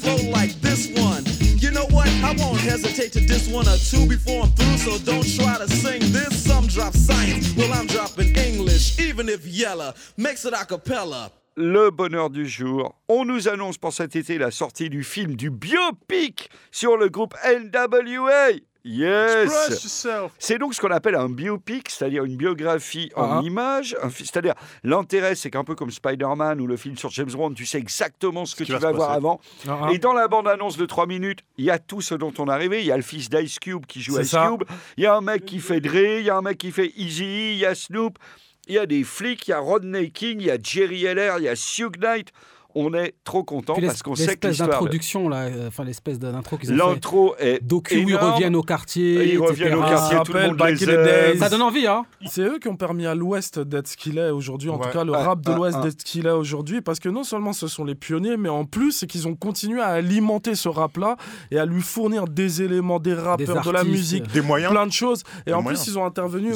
[3.10, 6.44] hesitate to diss one or two before I'm through, so don't try to sing this.
[6.44, 11.30] Some drop science, well, I'm dropping English, even if Yella makes it a cappella.
[11.56, 12.94] Le bonheur du jour.
[13.08, 17.34] On nous annonce pour cet été la sortie du film du biopic sur le groupe
[17.44, 18.52] NWA.
[18.84, 20.06] Yes.
[20.38, 23.40] C'est donc ce qu'on appelle un biopic, c'est-à-dire une biographie en Ah.
[23.44, 23.96] images.
[24.02, 27.52] un fi- C'est-à-dire, l'intérêt, c'est qu'un peu comme Spider-Man ou le film sur James Bond,
[27.54, 29.40] tu sais exactement ce que tu va vas voir avant.
[29.68, 29.92] Ah, ah.
[29.92, 32.50] Et dans la bande-annonce de 3 minutes, il y a tout ce dont on est
[32.52, 32.80] arrivé.
[32.80, 34.48] Il y a le fils d'Ice Cube qui joue Ice ça.
[34.50, 34.64] Cube.
[34.96, 36.92] Il y a un mec qui fait Dre, il y a un mec qui fait
[36.96, 38.18] Easy, il y a Snoop,
[38.68, 41.34] il y a des flics, il y a Rodney King, il y a Jerry Heller,
[41.38, 42.28] il y a Suge Knight.
[42.74, 44.68] On est trop content parce qu'on sait que l'espèce l'histoire...
[44.70, 46.94] d'introduction, là, euh, enfin l'espèce d'intro qu'ils ont fait.
[46.94, 49.32] L'intro est Docu, ils reviennent au quartier.
[49.34, 51.38] Ils reviennent au quartier, Ça tout le monde les aime.
[51.38, 54.30] Ça donne envie, hein C'est eux qui ont permis à l'Ouest d'être ce qu'il est
[54.30, 55.82] aujourd'hui, en tout cas le rap de ouais, l'Ouest ouais.
[55.84, 58.64] d'être ce qu'il est aujourd'hui, parce que non seulement ce sont les pionniers, mais en
[58.64, 61.16] plus c'est qu'ils ont continué à alimenter ce rap-là
[61.50, 64.70] et à lui fournir des éléments, des rappeurs, de la musique, Des moyens.
[64.72, 65.22] plein de choses.
[65.46, 66.52] Et en plus ils ont intervenu,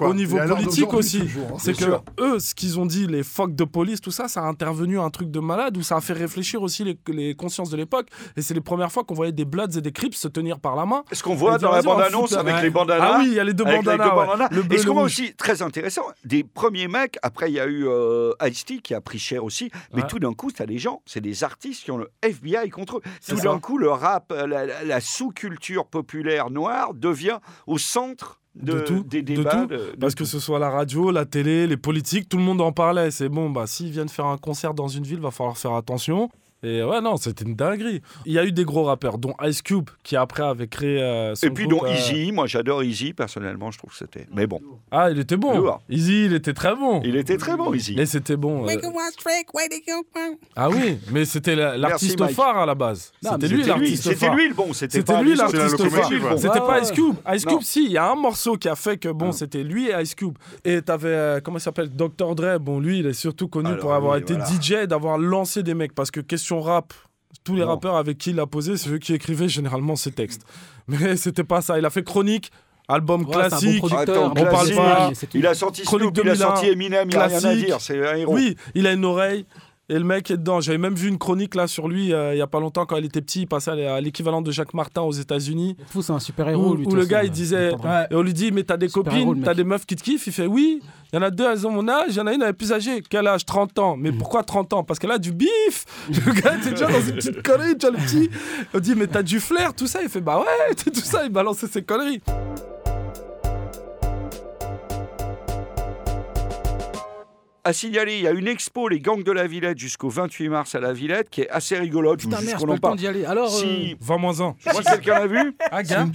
[0.00, 1.22] au niveau politique aussi.
[1.22, 1.54] hein.
[1.58, 1.90] C'est que
[2.20, 5.10] eux, ce qu'ils ont dit, les fuck de police, tout ça, ça a intervenu un
[5.10, 8.08] truc de malade où ça a fait réfléchir aussi les, les consciences de l'époque.
[8.36, 10.76] Et c'est les premières fois qu'on voyait des Bloods et des Crips se tenir par
[10.76, 11.02] la main.
[11.10, 12.62] Ce qu'on voit dans la bande-annonce avec Ouais.
[12.62, 13.10] les bandanas.
[13.14, 14.08] Ah oui, il y a les deux bandanas.
[14.14, 14.26] ouais.
[14.26, 14.48] bandanas.
[14.52, 17.66] Le Et ce qu'on voit aussi, très intéressant, des premiers mecs, après il y a
[17.66, 20.08] eu euh, Ice-T qui a pris cher aussi, mais Ouais.
[20.08, 22.98] tout d'un coup, tu as des gens, c'est des artistes qui ont le FBI contre
[22.98, 23.02] eux.
[23.26, 28.72] Tout d'un coup, le rap, la, la- la sous-culture populaire noire devient au centre de,
[28.74, 29.50] De tout, des de débats.
[29.62, 29.66] tout.
[29.66, 32.60] de- de Parce que ce soit la radio, la télé, les politiques, tout le monde
[32.60, 33.10] en parlait.
[33.10, 36.28] C'est bon, bah s'ils viennent faire un concert dans une ville, va falloir faire attention.
[36.62, 38.02] Et ouais, non, c'était une dinguerie.
[38.26, 41.34] Il y a eu des gros rappeurs, dont Ice Cube, qui après avait créé euh,
[41.36, 44.26] son Et puis, groupe, donc, euh, Easy, moi j'adore Easy, personnellement, je trouve que c'était.
[44.34, 45.56] Mais bon, Ah, il était bon.
[45.56, 45.80] Lourd.
[45.88, 47.00] Easy, il était très bon.
[47.04, 47.94] il était très bon, Easy.
[47.96, 48.66] Mais c'était bon.
[48.66, 48.80] euh.
[50.56, 53.12] Ah oui, mais c'était la- l'artiste phare à la base.
[53.22, 54.34] C'était lui c'était lui, l'artiste c'était phare.
[54.34, 56.38] lui le bon, c'était C'était pas lui l'artiste phare.
[56.38, 56.80] C'était pas.
[56.80, 57.14] Ice Cube.
[57.34, 57.52] Ice Non.
[57.52, 60.02] Cube, si, il y a un morceau qui a fait que bon, c'était lui et
[60.02, 60.36] Ice Cube.
[60.64, 61.90] Et t'avais, euh, comment il s'appelle?
[61.94, 62.34] Dr.
[62.34, 62.58] Dre.
[62.58, 64.48] Bon, lui, il est surtout connu Alors, pour avoir oui, été voilà.
[64.60, 65.94] DJ et d'avoir lancé des mecs.
[65.94, 66.92] Parce que question rap,
[67.44, 67.68] tous les Non.
[67.68, 70.42] rappeurs avec qui il a posé, c'est eux qui écrivaient généralement ses textes.
[70.88, 71.78] Mais c'était pas ça.
[71.78, 72.50] Il a fait Chronique,
[72.88, 73.84] album Ouais, c'est un bon classique.
[73.92, 75.10] Attends, parle pas.
[75.34, 77.66] Il a sorti Chronique Snoop, il a 2001, sorti Eminem, il a rien à classique.
[77.66, 78.34] dire, c'est un héros.
[78.34, 79.44] Oui, il a une oreille.
[79.90, 80.60] Et le mec est dedans.
[80.60, 82.96] J'avais même vu une chronique là sur lui euh, il y a pas longtemps quand
[82.98, 83.42] il était petit.
[83.42, 85.76] Il passait à l'équivalent de Jacques Martin aux États-Unis.
[85.86, 86.86] Fou, c'est un super-héros, Où, lui.
[86.86, 87.70] où le gars il disait
[88.10, 90.02] et on lui dit mais t'as des Super héros, copines t'as des meufs qui te
[90.02, 90.26] kiffent?
[90.26, 90.82] Il fait oui
[91.12, 92.50] il y en a deux elles ont mon âge il y en a une elle
[92.50, 93.02] est plus âgée.
[93.08, 93.44] Quel âge?
[93.44, 93.96] 30 ans.
[93.96, 94.00] Mm.
[94.00, 94.84] mais pourquoi 30 ans?
[94.84, 95.84] Parce qu'elle a du bif.
[96.08, 98.30] Le gars était déjà dans une petite connerie tu vois le petit.
[98.74, 100.00] On dit mais t'as du flair tout ça.
[100.02, 102.20] Il fait bah ouais tout ça il balançait ses conneries
[107.68, 110.74] À signaler, il y a une expo, les gangs de la Villette, jusqu'au 28 mars
[110.74, 112.18] à la Villette, qui est assez rigolote.
[112.18, 113.26] Je vous Putain, merde, pas le temps d'y aller.
[113.26, 116.06] Alors, Si, 20 moins 1 si quelqu'un l'a vu ah gars.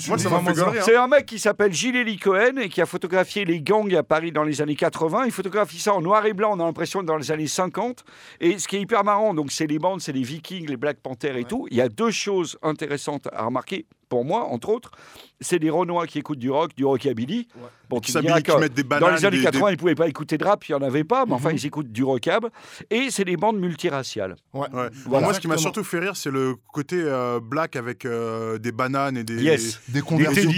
[0.81, 4.31] C'est un mec qui s'appelle Gilles Cohen et qui a photographié les gangs à Paris
[4.31, 5.25] dans les années 80.
[5.25, 8.03] Il photographie ça en noir et blanc, on a l'impression dans les années 50.
[8.41, 10.97] Et ce qui est hyper marrant, donc c'est les bandes, c'est les Vikings, les Black
[11.03, 11.67] Panthers et tout.
[11.69, 14.91] Il y a deux choses intéressantes à remarquer, pour moi, entre autres.
[15.41, 17.47] C'est des Renois qui écoutent du rock, du rockabilly.
[17.89, 19.15] Bon, Qui qui mettent des Dans bananes.
[19.15, 20.81] les années des- 80, des- ils ne pouvaient pas écouter de rap, il n'y en
[20.83, 22.45] avait pas, mais enfin, ils écoutent du rockab.
[22.91, 24.35] Et c'est des bandes multiraciales.
[24.53, 24.67] Ouais.
[25.05, 25.25] Voilà.
[25.25, 28.71] Moi, ce qui m'a surtout fait rire, c'est le côté euh, black avec euh, des
[28.71, 29.41] bananes et des.
[29.41, 29.79] Yes.
[29.87, 30.51] Des des ouais, conversions.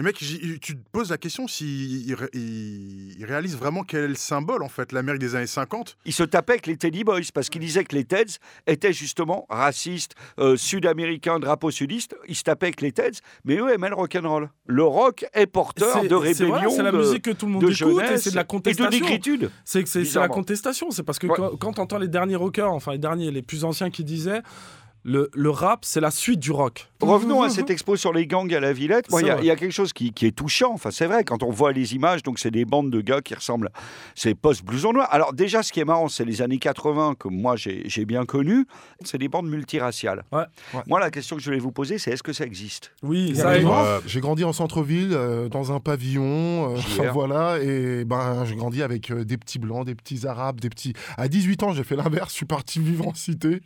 [0.00, 4.08] Les mecs, tu te poses la question s'ils ils, ils- ils réalisent vraiment quel est
[4.08, 5.98] le symbole, en fait, l'Amérique des années 50.
[6.06, 9.44] Il se tapait avec les Teddy Boys parce qu'il disait que les Teds étaient justement
[9.50, 12.16] racistes, euh, sud-américains, drapeau sudiste.
[12.28, 14.48] Ils se tapaient avec les Teds, mais eux aimaient le rock'n'roll.
[14.64, 17.60] Le rock est porteur C'est- de rébellion, c'est la de, musique que tout le monde
[17.66, 19.50] de écoute et c'est de la et de contestation négritude.
[19.66, 20.90] C'est la contestation.
[20.90, 21.34] C'est parce que Ouais.
[21.36, 24.40] quand, quand t'entends les derniers rockers, enfin les derniers, les plus anciens qui disaient
[25.02, 26.86] le, le rap, c'est la suite du rock.
[27.00, 29.06] Revenons à cette expo sur les gangs à la Villette.
[29.18, 30.72] Il y a- y, quelque chose qui, qui est touchant.
[30.74, 33.34] Enfin, c'est vrai, quand on voit les images, donc c'est des bandes de gars qui
[33.34, 33.70] ressemblent.
[34.14, 35.08] C'est post-blouson noir.
[35.10, 38.66] Alors, déjà, ce qui est marrant, c'est les années 80 que moi j'ai bien connu.
[39.02, 40.24] C'est des bandes multiraciales.
[40.32, 40.44] Ouais.
[40.86, 42.92] Moi, la question que je voulais vous poser, c'est est-ce que ça existe?
[43.02, 43.50] Oui, ça.
[43.52, 47.12] Euh, j'ai grandi en centre-ville, euh, dans un pavillon, euh, enfin, Hier.
[47.14, 50.92] voilà, et ben j'ai grandi avec euh, des petits blancs, des petits arabes, des petits.
[51.16, 53.60] À 18 ans, j'ai fait l'inverse, je suis parti vivre en cité,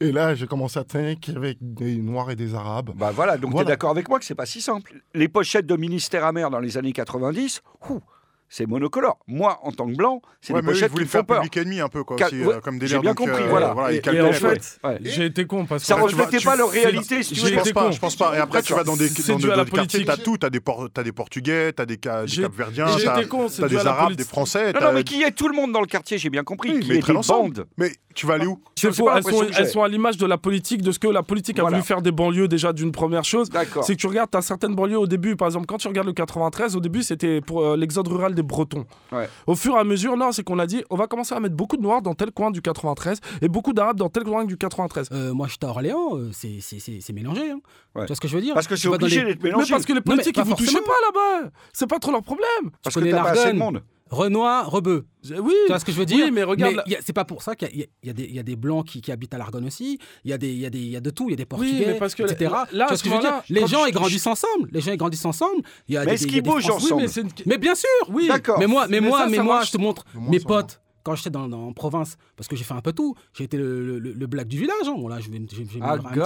[0.00, 2.90] et là j'ai commencé avec des noirs et des arabes.
[2.96, 3.68] Bah voilà, donc tu es Voilà.
[3.70, 5.00] d'accord avec moi que c'est pas si simple.
[5.14, 8.00] Les pochettes de ministère amer dans les années 90, ouh,
[8.48, 9.18] c'est monocolore.
[9.26, 11.36] Moi, en tant que blanc, c'est Ouais, des pochettes qui voulaient me font peur.
[11.42, 13.48] public ennemi un peu, quoi, Cal- aussi, ouais, euh, comme j'ai bien donc, compris, euh,
[13.48, 13.74] voilà.
[13.90, 14.50] ils Et, et calculaient, en quoi.
[14.50, 14.98] fait, Ouais.
[15.02, 17.52] j'ai été con parce que Ça reflétait pas leur réalité, si tu J'ai veux.
[17.52, 18.36] Je pense pas, je pense pas.
[18.36, 20.36] Et après, tu vas dans des, dans la des quartiers, t'as tout.
[20.38, 20.60] T'as des,
[20.94, 23.22] t'as des Portugais, t'as des, des Capverdiens, t'as
[23.58, 24.66] t'as des Arabes, des Français.
[24.72, 26.72] Non, t'as- non, mais qui est tout le monde dans le quartier, j'ai bien compris.
[26.72, 27.54] Oui, qui mais est très des ensemble.
[27.54, 27.66] bandes.
[27.78, 31.08] Mais tu vas aller où elles sont, à l'image de la politique, de ce que
[31.08, 33.50] la politique a voulu faire des banlieues déjà d'une première chose.
[33.50, 33.84] D'accord.
[33.84, 36.06] C'est que tu regardes, tu as certaines banlieues au début, par exemple, quand tu regardes
[36.06, 38.84] le 93, au début c'était pour l'exode rural des Bretons.
[39.10, 39.28] Ouais.
[39.48, 41.56] Au fur et à mesure, non, c'est qu'on a dit, on va commencer à mettre
[41.56, 44.56] beaucoup de noirs dans tel coin du 93 et beaucoup d'arabes dans tel coin du
[44.56, 45.08] 93.
[45.10, 47.50] Euh, moi, j'étais à Orléans, euh, c'est- c'est c'est- c'est mélangé.
[47.50, 47.58] Hein.
[47.96, 48.02] Ouais.
[48.02, 48.54] Tu vois ce que je veux dire?
[48.54, 49.70] Parce que Tu c'est obligé les- d'être Mais mélangé.
[49.72, 50.86] parce que les mais politiques, pas ils vous touchez forcément.
[50.86, 51.50] pas là-bas.
[51.72, 52.46] C'est pas trop leur problème.
[52.84, 53.82] Parce tu que t'as pas assez de monde.
[54.10, 55.06] Renoir, Rebeu.
[55.30, 55.52] Oui.
[55.66, 56.82] Tu vois ce que je veux dire Oui, mais regarde.
[57.04, 58.86] C'est pas pour ça qu'il y, a- y y des- il y a des blancs
[58.86, 59.98] qui, qui habitent à l'Argonne aussi.
[60.24, 61.24] Il y, a des- il y, a des- il y a de tout.
[61.28, 62.52] Il y a des Portugais, mais parce que etc.
[62.72, 63.42] là- ce ce que je veux dire?
[63.50, 64.68] Les gens, je- ils grandissent ensemble.
[64.72, 65.62] Les gens, ils grandissent ensemble.
[65.88, 68.28] Il y a Mais des- Français- Oui, ensemble mais c'est une- Mais bien sûr Oui.
[68.28, 68.58] D'accord.
[68.60, 69.68] Mais moi, mais Mais moi, ça, mais ça moi, marche.
[69.68, 70.80] je te montre Moi, mes potes.
[71.02, 73.56] Quand j'étais dans, dans- en province, parce que j'ai fait un peu tout, j'ai été
[73.56, 74.74] le, le, le black du village.
[74.86, 74.94] hein.
[74.96, 76.18] Bon, là, je vais, je vais- je vais me Ah, un petit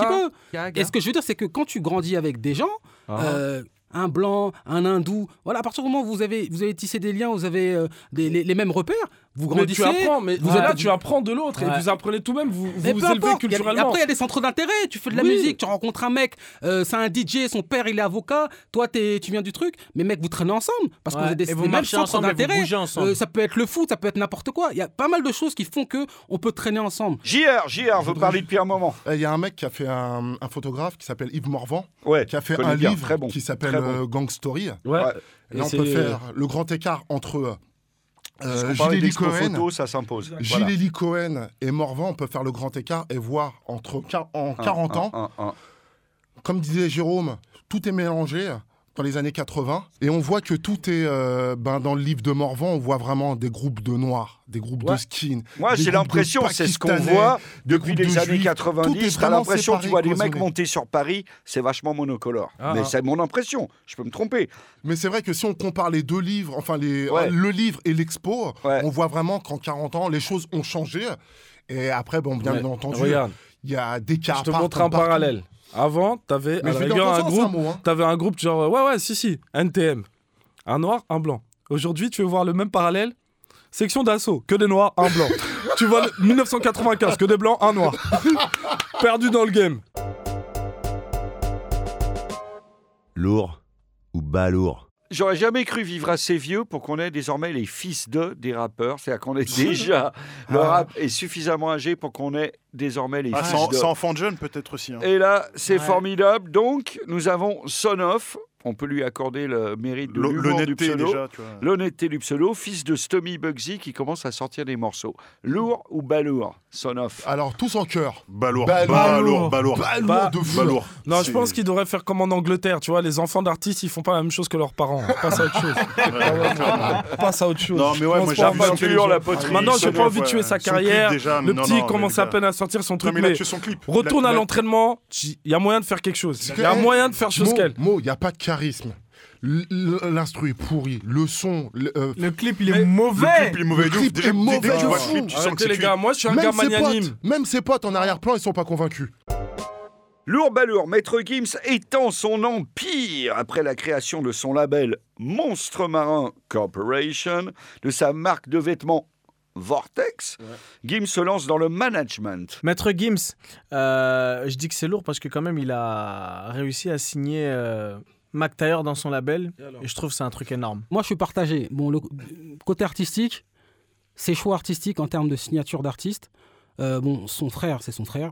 [0.62, 0.71] peu.
[0.81, 2.71] Et ce que je veux dire, c'est que quand tu grandis avec des gens,
[3.07, 3.23] Ah.
[3.25, 6.74] euh, un blanc, un hindou, voilà, à partir du moment où vous avez, vous avez
[6.74, 9.83] tissé des liens, vous avez euh, les mêmes repères, vous Mais grandissez.
[9.83, 11.79] tu apprends, mais vous vous là, êtes- tu apprends de l'autre et Ouais.
[11.81, 13.83] vous apprenez tout même, vous vous, mais vous peu élevez importe, il y a- culturellement.
[13.88, 14.73] après, il y a des centres d'intérêt.
[14.90, 15.31] Tu fais de la Oui.
[15.37, 18.88] musique, tu rencontres un mec, euh, c'est un DJ, son père, il est avocat, toi,
[18.88, 21.55] tu viens du truc, mais mec, vous traînez ensemble parce que Ouais, vous avez des,
[21.55, 22.62] vous mêmes centres vous d'intérêt.
[22.99, 24.69] Euh, ça peut être le foot, ça peut être n'importe quoi.
[24.73, 27.19] Il y a pas mal de choses qui font que on peut traîner ensemble.
[27.23, 28.95] JR, JR veut parler depuis un moment.
[29.07, 31.49] Euh, Il y a un mec qui a fait un, un photographe qui s'appelle Yves
[31.49, 34.03] Morvan, Ouais, qui a fait un livre très bon, qui s'appelle bon.
[34.03, 34.71] euh, Gang Story.
[34.85, 34.99] Ouais.
[35.01, 35.12] Ouais.
[35.53, 37.59] Là, on peut faire le grand écart entre
[38.44, 40.35] euh, d'expo Cohen, ça s'impose.
[41.61, 42.09] Et Morvan.
[42.11, 44.03] On peut faire le grand écart et voir entre
[44.35, 45.55] en 40 ans, Un, un, un.
[46.42, 47.37] comme disait Jérôme,
[47.68, 48.53] tout est mélangé.
[48.96, 52.22] Dans les années 80, et on voit que tout est euh, ben, dans le livre
[52.22, 54.96] de Morvan, on voit vraiment des groupes de noirs, des groupes Ouais.
[54.96, 55.42] de skin.
[55.61, 58.26] Moi, j'ai l'impression, c'est ce qu'on voit depuis les de années Juifs.
[58.26, 59.18] Tout est 90.
[59.18, 62.50] T'as l'impression, tu vois des mecs monter sur Paris, c'est vachement monocolore.
[62.59, 62.85] Ah, Mais ah.
[62.85, 64.50] c'est mon impression, je peux me tromper.
[64.83, 67.29] Mais c'est vrai que si on compare les deux livres, enfin les, Ouais.
[67.29, 68.81] euh, le livre et l'expo, Ouais.
[68.85, 71.07] on voit vraiment qu'en 40 ans, les choses ont changé.
[71.68, 72.64] Et après, bon, bien Ouais.
[72.64, 73.03] entendu,
[73.62, 75.07] il y a des cas je te montre un partout.
[75.07, 75.44] parallèle.
[75.75, 77.81] Avant, t'avais à la rigueur un sens, groupe, hein.
[77.85, 80.03] t'avais un groupe genre ouais ouais si si NTM,
[80.67, 81.43] un noir, un blanc.
[81.71, 83.13] Aujourd'hui, tu veux voir le même parallèle?
[83.71, 85.29] Section d'assaut, que des noirs, un blanc.
[85.77, 87.95] tu vois le- 1995, que des blancs, un noir.
[89.01, 89.81] Perdu dans le game.
[93.15, 93.61] Lourd
[94.13, 98.35] ou balourd J'aurais jamais cru vivre assez vieux pour qu'on ait désormais les fils de
[98.38, 99.01] des rappeurs.
[99.01, 100.12] C'est-à-dire qu'on est déjà.
[100.49, 100.68] Le Ah.
[100.68, 103.75] rap est suffisamment âgé pour qu'on ait désormais les Ah, fils sans, de.
[103.75, 104.92] sans enfant de jeune, peut-être aussi.
[104.92, 105.01] hein.
[105.03, 105.85] Et là, c'est Ouais.
[105.85, 106.51] formidable.
[106.53, 108.37] Donc, nous avons Son of.
[108.64, 110.92] On peut lui accorder le mérite de L'honnêteté.
[111.62, 115.14] L'honnêteté du pseudo, fils de Stommy Bugsy qui commence à sortir des morceaux.
[115.42, 117.23] Lourd ou balourd Son of.
[117.27, 118.25] Alors, tous en cœur.
[118.29, 118.88] Balourd, Balourd.
[118.94, 119.79] balourd, balourd.
[119.79, 120.59] Balourd de fou.
[120.59, 120.87] Balourd.
[121.07, 123.88] Non, je pense qu'ils devraient faire comme en Angleterre, tu vois, les enfants d'artistes, ils
[123.88, 125.03] font pas la même chose que leurs parents.
[125.09, 125.14] hein.
[125.23, 125.75] Passe à autre chose.
[127.18, 127.79] Passe à autre chose.
[127.79, 130.59] Non, mais ouais, moi, bien les la poterie, Maintenant, j'ai pas envie de tuer sa
[130.59, 131.11] carrière.
[131.12, 133.59] le petit commence à peine à sortir son truc, mais il a mais tué son
[133.59, 133.79] clip.
[133.88, 135.01] retourne à l'entraînement.
[135.25, 136.53] Il y a moyen de faire quelque chose.
[136.57, 137.75] Il y a moyen eh, de faire chose qu'elle.
[137.79, 138.93] Mo, il n'y a pas de charisme.
[139.43, 141.01] L'instru est pourri.
[141.05, 141.71] Le son.
[141.73, 143.27] le- euh, Le clip, il Mais est Le mauvais.
[143.53, 143.85] clip, il est mauvais.
[143.85, 145.13] Le clip est mauvais dès tu de vois le fou.
[145.13, 147.05] clip, tu sens que les gars, moi je suis un gars même, ses magnanime.
[147.11, 149.09] potes, même ses potes en arrière-plan, ils sont pas convaincus.
[150.27, 156.33] Lourd balourd, Maître Gims étend son empire après la création de son label Monstre Marin
[156.49, 159.09] Corporation, de sa marque de vêtements
[159.57, 160.37] Vortex.
[160.85, 162.61] Gims se lance dans le management.
[162.63, 163.33] Maître Gims,
[163.73, 167.47] euh, je dis que c'est lourd parce que quand même il a réussi à signer
[167.47, 167.99] euh,
[168.33, 170.83] Mac Taylor dans son label et je trouve que c'est un truc énorme.
[170.90, 171.69] Moi, je suis partagé.
[171.71, 172.01] Bon, le
[172.64, 173.45] côté artistique,
[174.14, 176.31] ses choix artistiques en termes de signature d'artiste.
[176.81, 178.31] euh, bon, son frère, c'est son frère.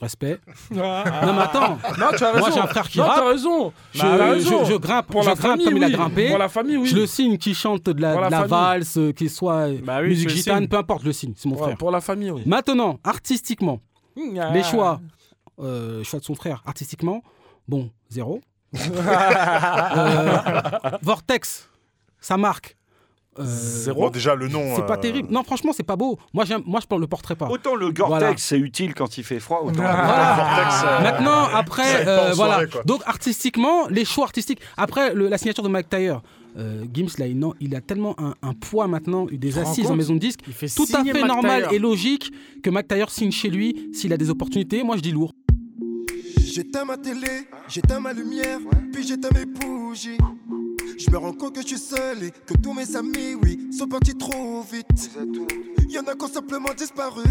[0.00, 0.38] Respect.
[0.70, 0.82] Non,
[1.34, 1.78] mais attends.
[1.98, 2.38] Non, tu as raison.
[2.40, 3.16] Moi, j'ai un frère qui non, rappe.
[3.16, 3.72] t'as raison.
[3.92, 4.64] Je, Bah, raison.
[4.64, 6.28] je- je grimpe, Pour je la grimpe famille, comme il a grimpé.
[6.28, 6.88] Pour la famille, oui.
[6.88, 8.50] Je le signe qui chante de la, Pour la de la famille.
[8.50, 10.68] valse, qu'il soit Bah oui, musique gitane, signe.
[10.68, 11.32] peu importe, je le signe.
[11.36, 11.76] C'est mon Ouais, frère.
[11.78, 12.42] Pour la famille, oui.
[12.44, 13.80] Maintenant, artistiquement,
[14.40, 14.50] Ah.
[14.52, 15.00] les choix,
[15.60, 17.22] euh, choix de son frère, artistiquement,
[17.68, 18.40] bon, zéro.
[18.74, 20.38] Euh,
[21.02, 21.68] Vortex,
[22.20, 22.76] sa marque.
[23.38, 24.02] euh, Zéro.
[24.02, 24.76] Bon, déjà, le nom.
[24.76, 25.28] c'est pas euh, terrible.
[25.30, 26.18] Non, franchement, c'est pas beau.
[26.32, 27.48] Moi, j'aime, moi, je ne le porterai pas.
[27.48, 28.34] Autant le Gore-Tex, Voilà.
[28.36, 30.36] c'est utile quand il fait froid, autant Voilà.
[30.36, 32.66] le Vortex, euh, Maintenant, ça après, euh, voilà.
[32.68, 32.84] soirée.
[32.86, 34.60] Donc, artistiquement, les choix artistiques.
[34.76, 36.16] Après, le- la signature de Mike Tyler.
[36.56, 39.96] euh, Gims, là, il, non, il a tellement un, un poids maintenant, des assises en
[39.96, 40.38] maison de disque.
[40.46, 41.72] Il fait Tout à fait Mac normal Taylor.
[41.72, 42.30] et logique
[42.62, 44.84] que Mike Tyler signe chez lui s'il a des opportunités.
[44.84, 45.32] Moi, je dis lourd.
[46.54, 48.60] J'éteins ma télé, j'éteins ma lumière,
[48.92, 50.18] puis j'éteins mes bougies.
[50.96, 53.88] Je me rends compte que je suis seul et que tous mes amis, oui, sont
[53.88, 55.10] partis trop vite.
[55.88, 57.24] Y en a qui ont simplement disparu,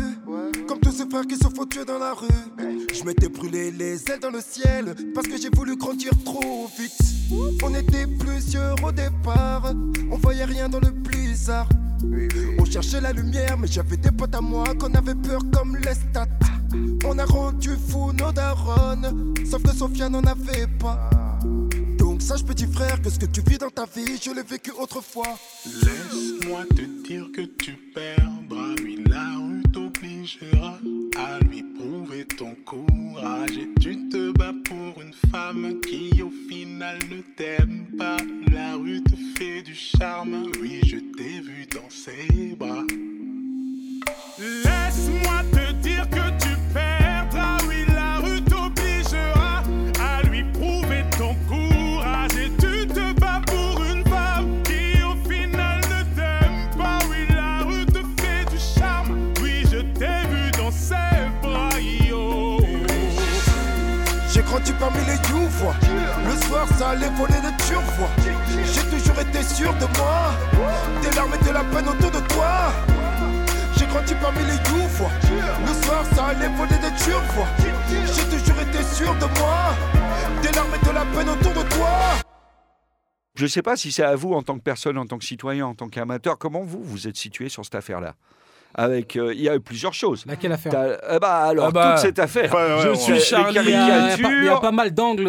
[0.67, 2.27] comme tous ces frères qui se font tuer dans la rue.
[2.93, 6.91] Je m'étais brûlé les ailes dans le ciel parce que j'ai voulu grandir trop vite.
[7.63, 9.71] On était plusieurs au départ,
[10.11, 11.69] on voyait rien dans le blizzard.
[12.59, 15.93] On cherchait la lumière, mais j'avais des potes à moi qu'on avait peur comme les
[15.93, 16.27] stats.
[17.05, 21.09] On a rendu fou nos darons, sauf que Sophia n'en avait pas.
[21.97, 24.71] Donc sache petit frère que ce que tu vis dans ta vie, je l'ai vécu
[24.71, 25.37] autrefois.
[25.65, 30.79] Laisse-moi te dire que tu perdras, oui, la rue t'obligera
[31.17, 31.63] à lui
[32.21, 33.57] ton courage.
[33.57, 38.17] Et tu te bats pour une femme qui au final ne t'aime pas.
[38.51, 42.83] La rue te fait du charme, oui, je t'ai vu dans ses bras.
[64.79, 65.75] Parmi les youvois.
[66.25, 68.09] Le soir, ça allait voler de turvois.
[68.65, 70.33] J'ai toujours été sûr de moi.
[71.01, 72.73] Des larmes et de la peine autour de toi.
[73.77, 75.11] J'ai grandi parmi les youvois.
[75.65, 77.47] Le soir, ça allait voler de turvois.
[77.89, 79.73] J'ai toujours été sûr de moi.
[80.41, 81.89] Des larmes et de la peine autour de toi.
[83.35, 85.65] Je sais pas si c'est à vous, en tant que personne, en tant que citoyen,
[85.65, 88.15] en tant qu'amateur, comment vous vous êtes situé sur cette affaire-là?
[88.75, 90.23] Avec, euh, il y a eu plusieurs choses.
[90.25, 92.53] Laquelle affaire T'as- eh bah, alors, Ah bah, toute cette affaire.
[92.53, 92.95] Ouais, Je ouais.
[92.95, 93.51] suis Charlie.
[93.51, 94.61] Il y, a, il y a pas- il y a caricatures.
[94.61, 95.27] pas mal d'angles.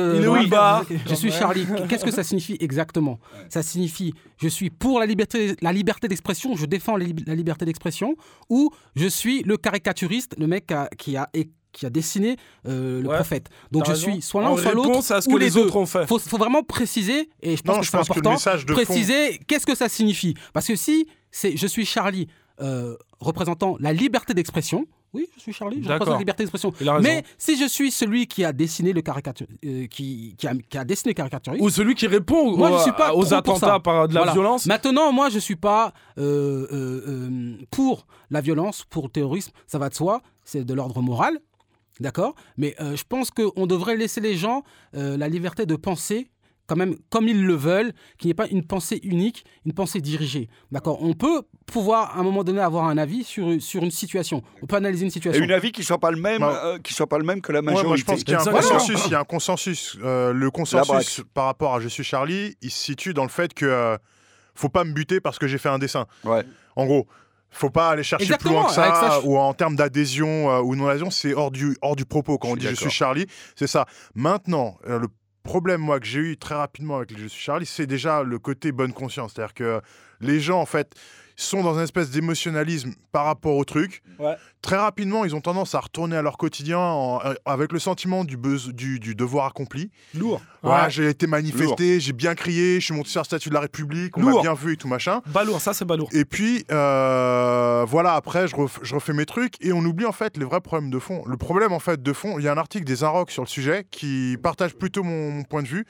[1.09, 1.66] Je suis Charlie.
[1.88, 3.18] Qu'est-ce que ça signifie exactement?
[3.48, 7.35] Ça signifie je suis pour la liberté, la liberté d'expression, je défends la lib- la
[7.35, 8.16] liberté d'expression,
[8.50, 12.37] ou je suis le caricaturiste, le mec qui a, qui a é- qui a dessiné
[12.68, 13.48] euh, le Ouais, prophète.
[13.72, 14.12] Donc je raison.
[14.12, 15.61] suis soit l'un En soit l'autre réponse à ce ou que les, les deux.
[15.62, 16.07] autres ont fait.
[16.07, 18.30] Faut, faut vraiment préciser et je pense Non, que c'est pense que le important.
[18.35, 20.35] message de fond- préciser qu'est-ce que ça signifie.
[20.52, 22.28] Parce que si c'est je suis Charlie
[22.60, 24.86] euh, représentant la liberté d'expression.
[25.12, 26.72] Oui, je suis Charlie, je représente la liberté d'expression.
[27.00, 30.76] Mais si je suis celui qui a dessiné le caricature, euh, qui, qui, a, qui
[30.76, 33.40] a dessiné le caricaturiste, Ou celui qui répond moi, aux, je suis pas aux trop
[33.42, 34.32] pour attentats par de la Voilà.
[34.32, 34.66] violence.
[34.66, 39.52] Maintenant, moi, je suis pas euh, pour la violence, pour le terrorisme.
[39.68, 40.20] Ça va de soi.
[40.44, 41.38] C'est de l'ordre moral,
[42.00, 42.34] d'accord?
[42.56, 44.62] Mais je pense qu'on devrait laisser les gens
[44.92, 46.28] la liberté de penser.
[46.66, 50.00] Quand même, comme ils le veulent, qu'il n'y ait pas une pensée unique, une pensée
[50.00, 50.48] dirigée.
[50.72, 54.42] D'accord On peut pouvoir, à un moment donné, avoir un avis sur, sur une situation.
[54.62, 55.44] On peut analyser une Et situation.
[55.44, 56.48] une avis qui soit pas le même, Ouais.
[56.64, 57.87] euh, qui soit pas le même que la Ouais, majorité.
[57.88, 59.03] moi, je pense qu'il y a un consensus.
[59.07, 59.98] Il y a un consensus.
[60.03, 63.53] Euh, le consensus par rapport à Je suis Charlie, il se situe dans le fait
[63.53, 63.98] que euh,
[64.55, 66.07] faut pas me buter parce que j'ai fait un dessin.
[66.24, 66.44] Ouais.
[66.77, 67.07] En gros,
[67.50, 70.50] faut pas aller chercher Exactement, plus loin que ça, ça, je- ou en termes d'adhésion
[70.50, 72.38] euh, ou non adhésion, c'est hors du hors du propos.
[72.38, 72.90] Quand Je on dit Je suis.
[72.90, 73.85] Charlie, c'est ça.
[74.14, 75.09] Maintenant, euh, le
[75.44, 78.38] problème moi que j'ai eu très rapidement avec le Je suis Charlie, c'est déjà le
[78.38, 79.80] côté bonne conscience, c'est-à-dire que
[80.20, 80.94] les gens en fait
[81.36, 84.02] sont dans une espèce d'émotionnalisme par rapport au truc.
[84.18, 84.36] Ouais.
[84.62, 88.24] Très rapidement, ils ont tendance à retourner à leur quotidien en- euh, avec le sentiment
[88.24, 89.90] du, beso- du, du devoir accompli.
[90.14, 90.40] Lourd.
[90.62, 90.88] Ouais.
[90.88, 94.16] j'ai été manifesté, j'ai bien crié, je suis monté sur la statue de la République,
[94.16, 94.36] on Lourd.
[94.36, 95.20] m'a bien vu et tout machin.
[95.26, 96.08] Balourd, ça c'est balourd.
[96.12, 100.12] Et puis, euh, voilà, après, je, ref- je refais mes trucs et on oublie en
[100.12, 101.22] fait les vrais problèmes de fond.
[101.26, 103.48] Le problème en fait de fond, il y a un article des Inrocks sur le
[103.48, 105.84] sujet qui partage plutôt mon, mon point de vue,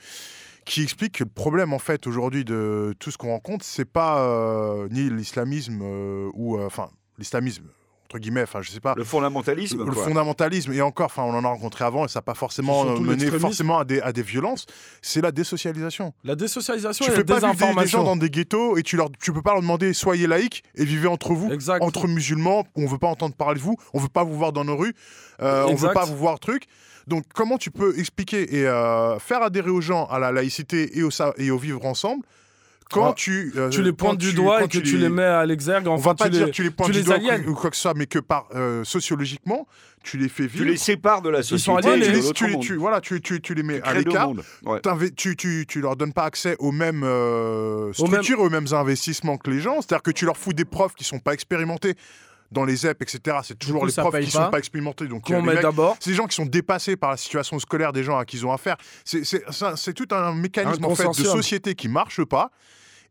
[0.65, 4.19] qui explique que le problème en fait aujourd'hui de tout ce qu'on rencontre, c'est pas
[4.19, 7.65] euh, ni l'islamisme euh, ou euh, enfin l'islamisme
[8.05, 8.93] entre guillemets, enfin je sais pas.
[8.95, 9.83] Le fondamentalisme.
[9.83, 10.03] Le quoi.
[10.03, 12.99] fondamentalisme, et encore, enfin, on en a rencontré avant, et ça n'a pas forcément euh,
[12.99, 14.65] mené forcément à des, à des violences,
[15.01, 16.13] c'est la désocialisation.
[16.23, 18.83] La désocialisation Tu et la fais pas vivre des, des gens dans des ghettos et
[18.83, 21.81] tu leur, tu peux pas leur demander soyez laïcs et vivez entre vous, Exact.
[21.81, 22.65] entre musulmans.
[22.75, 24.93] On veut pas entendre parler de vous, on veut pas vous voir dans nos rues,
[25.41, 26.65] euh, on veut pas vous voir truc.
[27.07, 31.03] Donc comment tu peux expliquer et euh, faire adhérer aux gens à la laïcité et
[31.03, 32.23] au, et au vivre ensemble
[32.91, 35.23] quand tu euh, Tu les pointes du tu- doigt quand et que tu les mets
[35.23, 35.87] à l'exergue.
[35.87, 37.17] on Enfin, va pas tu dire les, que tu les pointes tu du doigt
[37.47, 39.67] ou quoi que ce soit, mais que par euh, sociologiquement,
[40.03, 40.65] tu les fais Tu vivre.
[40.65, 41.81] les sépares de la société.
[41.81, 44.31] tu, de les, tu, tu- voilà, tu, tu, tu les mets Tu à l'écart.
[44.63, 44.79] Ouais.
[45.15, 48.67] Tu, tu, tu leur donnes pas accès aux mêmes euh, Aux mêmes- structures, aux mêmes
[48.71, 49.81] investissements que les gens.
[49.81, 51.95] C'est-à-dire que tu leur fous des profs qui sont pas expérimentés
[52.51, 53.37] dans les ZEP, etc.
[53.43, 54.45] C'est toujours coup, les profs qui pas.
[54.45, 55.07] sont pas expérimentés.
[55.07, 55.97] Donc Qu'on euh, met d'abord.
[55.99, 58.45] c'est des gens qui sont dépassés par la situation scolaire des gens à qui ils
[58.45, 58.77] ont affaire.
[59.03, 59.23] C'est-
[59.93, 62.51] tout un mécanisme Un en fait de société qui marche pas.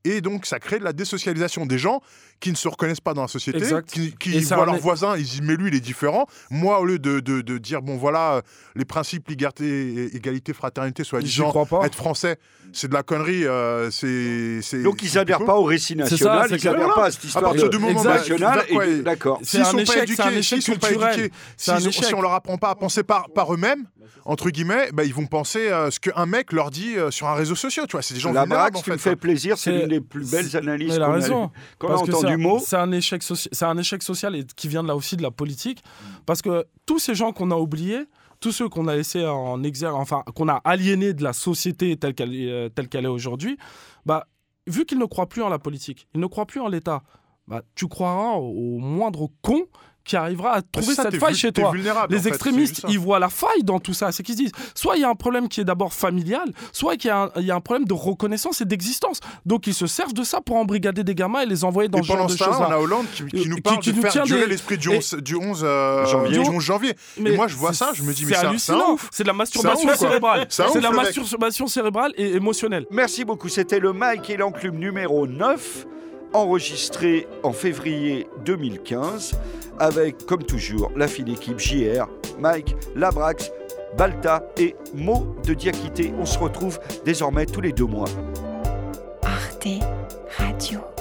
[0.07, 2.03] Et donc, ça crée de la désocialisation des gens
[2.45, 3.91] qui ne se reconnaissent pas dans la société, Exact.
[3.91, 6.27] qui, qui ça voient en leurs est- voisins, ils disent mais lui il est différent.
[6.51, 8.41] Moi, au lieu de, de- de dire bon voilà, euh,
[8.77, 11.05] les principes liberté, égalité, fraternité,
[11.51, 11.87] crois pas.
[11.87, 12.37] être français,
[12.75, 13.47] c'est de la connerie.
[13.47, 16.75] euh, c'est Donc ils c'est adhèrent plutôt- pas au récit ça, national, c'est ils clair.
[16.75, 18.15] adhèrent pas à cette À histoire partir de du moment Exact.
[18.19, 19.03] national.
[19.05, 19.39] D'accord.
[19.43, 22.05] S'ils sont pas c'est un éduqués, échec sont pas éduqués, C'est un échec.
[22.05, 23.85] si on leur apprend pas à penser par, par eux-mêmes,
[24.27, 27.35] entre guillemets, bah, ils vont penser euh, ce qu'un mec leur dit euh, sur un
[27.35, 27.87] réseau social.
[27.87, 29.11] Tu vois, c'est des gens La en tu me fait.
[29.11, 31.09] fais plaisir, c'est l'une des plus belles analyses qu'on a,
[31.79, 32.03] qu'on a Parce
[32.59, 33.23] c'est- un échec
[33.63, 35.83] un échec social et qui vient de là aussi de la politique,
[36.27, 38.05] parce que tous ces gens qu'on a oubliés,
[38.41, 42.15] tous ceux qu'on a laissés en exergue, enfin qu'on a aliénés de la société telle
[42.15, 43.57] qu'elle est, euh, est aujourd'hui,
[44.07, 44.27] bah
[44.67, 47.03] vu qu'ils ne croient plus en la politique, ils ne croient plus en l'État,
[47.49, 49.63] bah tu croiras au, au moindre con
[50.05, 51.73] qui arrivera à trouver ça, cette faille chez toi.
[52.11, 54.13] Les extrémistes, ils voient la faille dans tout ça.
[54.13, 56.97] C'est qu'ils se disent, soit il y a un problème qui est d'abord familial, soit
[56.97, 59.21] qu'il y, a un- il y a un problème de reconnaissance et d'existence.
[59.47, 62.03] Donc ils se servent de ça pour embrigader des gamins et les envoyer dans Et
[62.03, 64.03] ce genre de temps, on a Hollande qui, qui nous Qui- parle qui de nous
[64.03, 66.39] faire durer des- l'esprit du et- 11, du 11, euh, Janvier.
[66.39, 66.91] du 11 janvier.
[67.17, 68.97] Et Mais moi, je vois ça, je me dis, mais c'est hallucinant.
[69.11, 70.47] c'est de la masturbation ouf, cérébrale.
[70.51, 72.87] C'est de la masturbation cérébrale et émotionnelle.
[72.91, 73.49] Merci beaucoup.
[73.49, 75.87] C'était le Mike et l'enclume numéro 9,
[76.35, 79.33] enregistré en février 2015,
[79.79, 82.07] avec, comme toujours, la fine équipe JR,
[82.39, 83.51] Mike, Labrax,
[83.97, 86.13] Balta et Mo de Diakité.
[86.19, 88.09] On se retrouve désormais tous les deux mois.
[89.23, 89.69] Arte
[90.37, 90.94] Radio.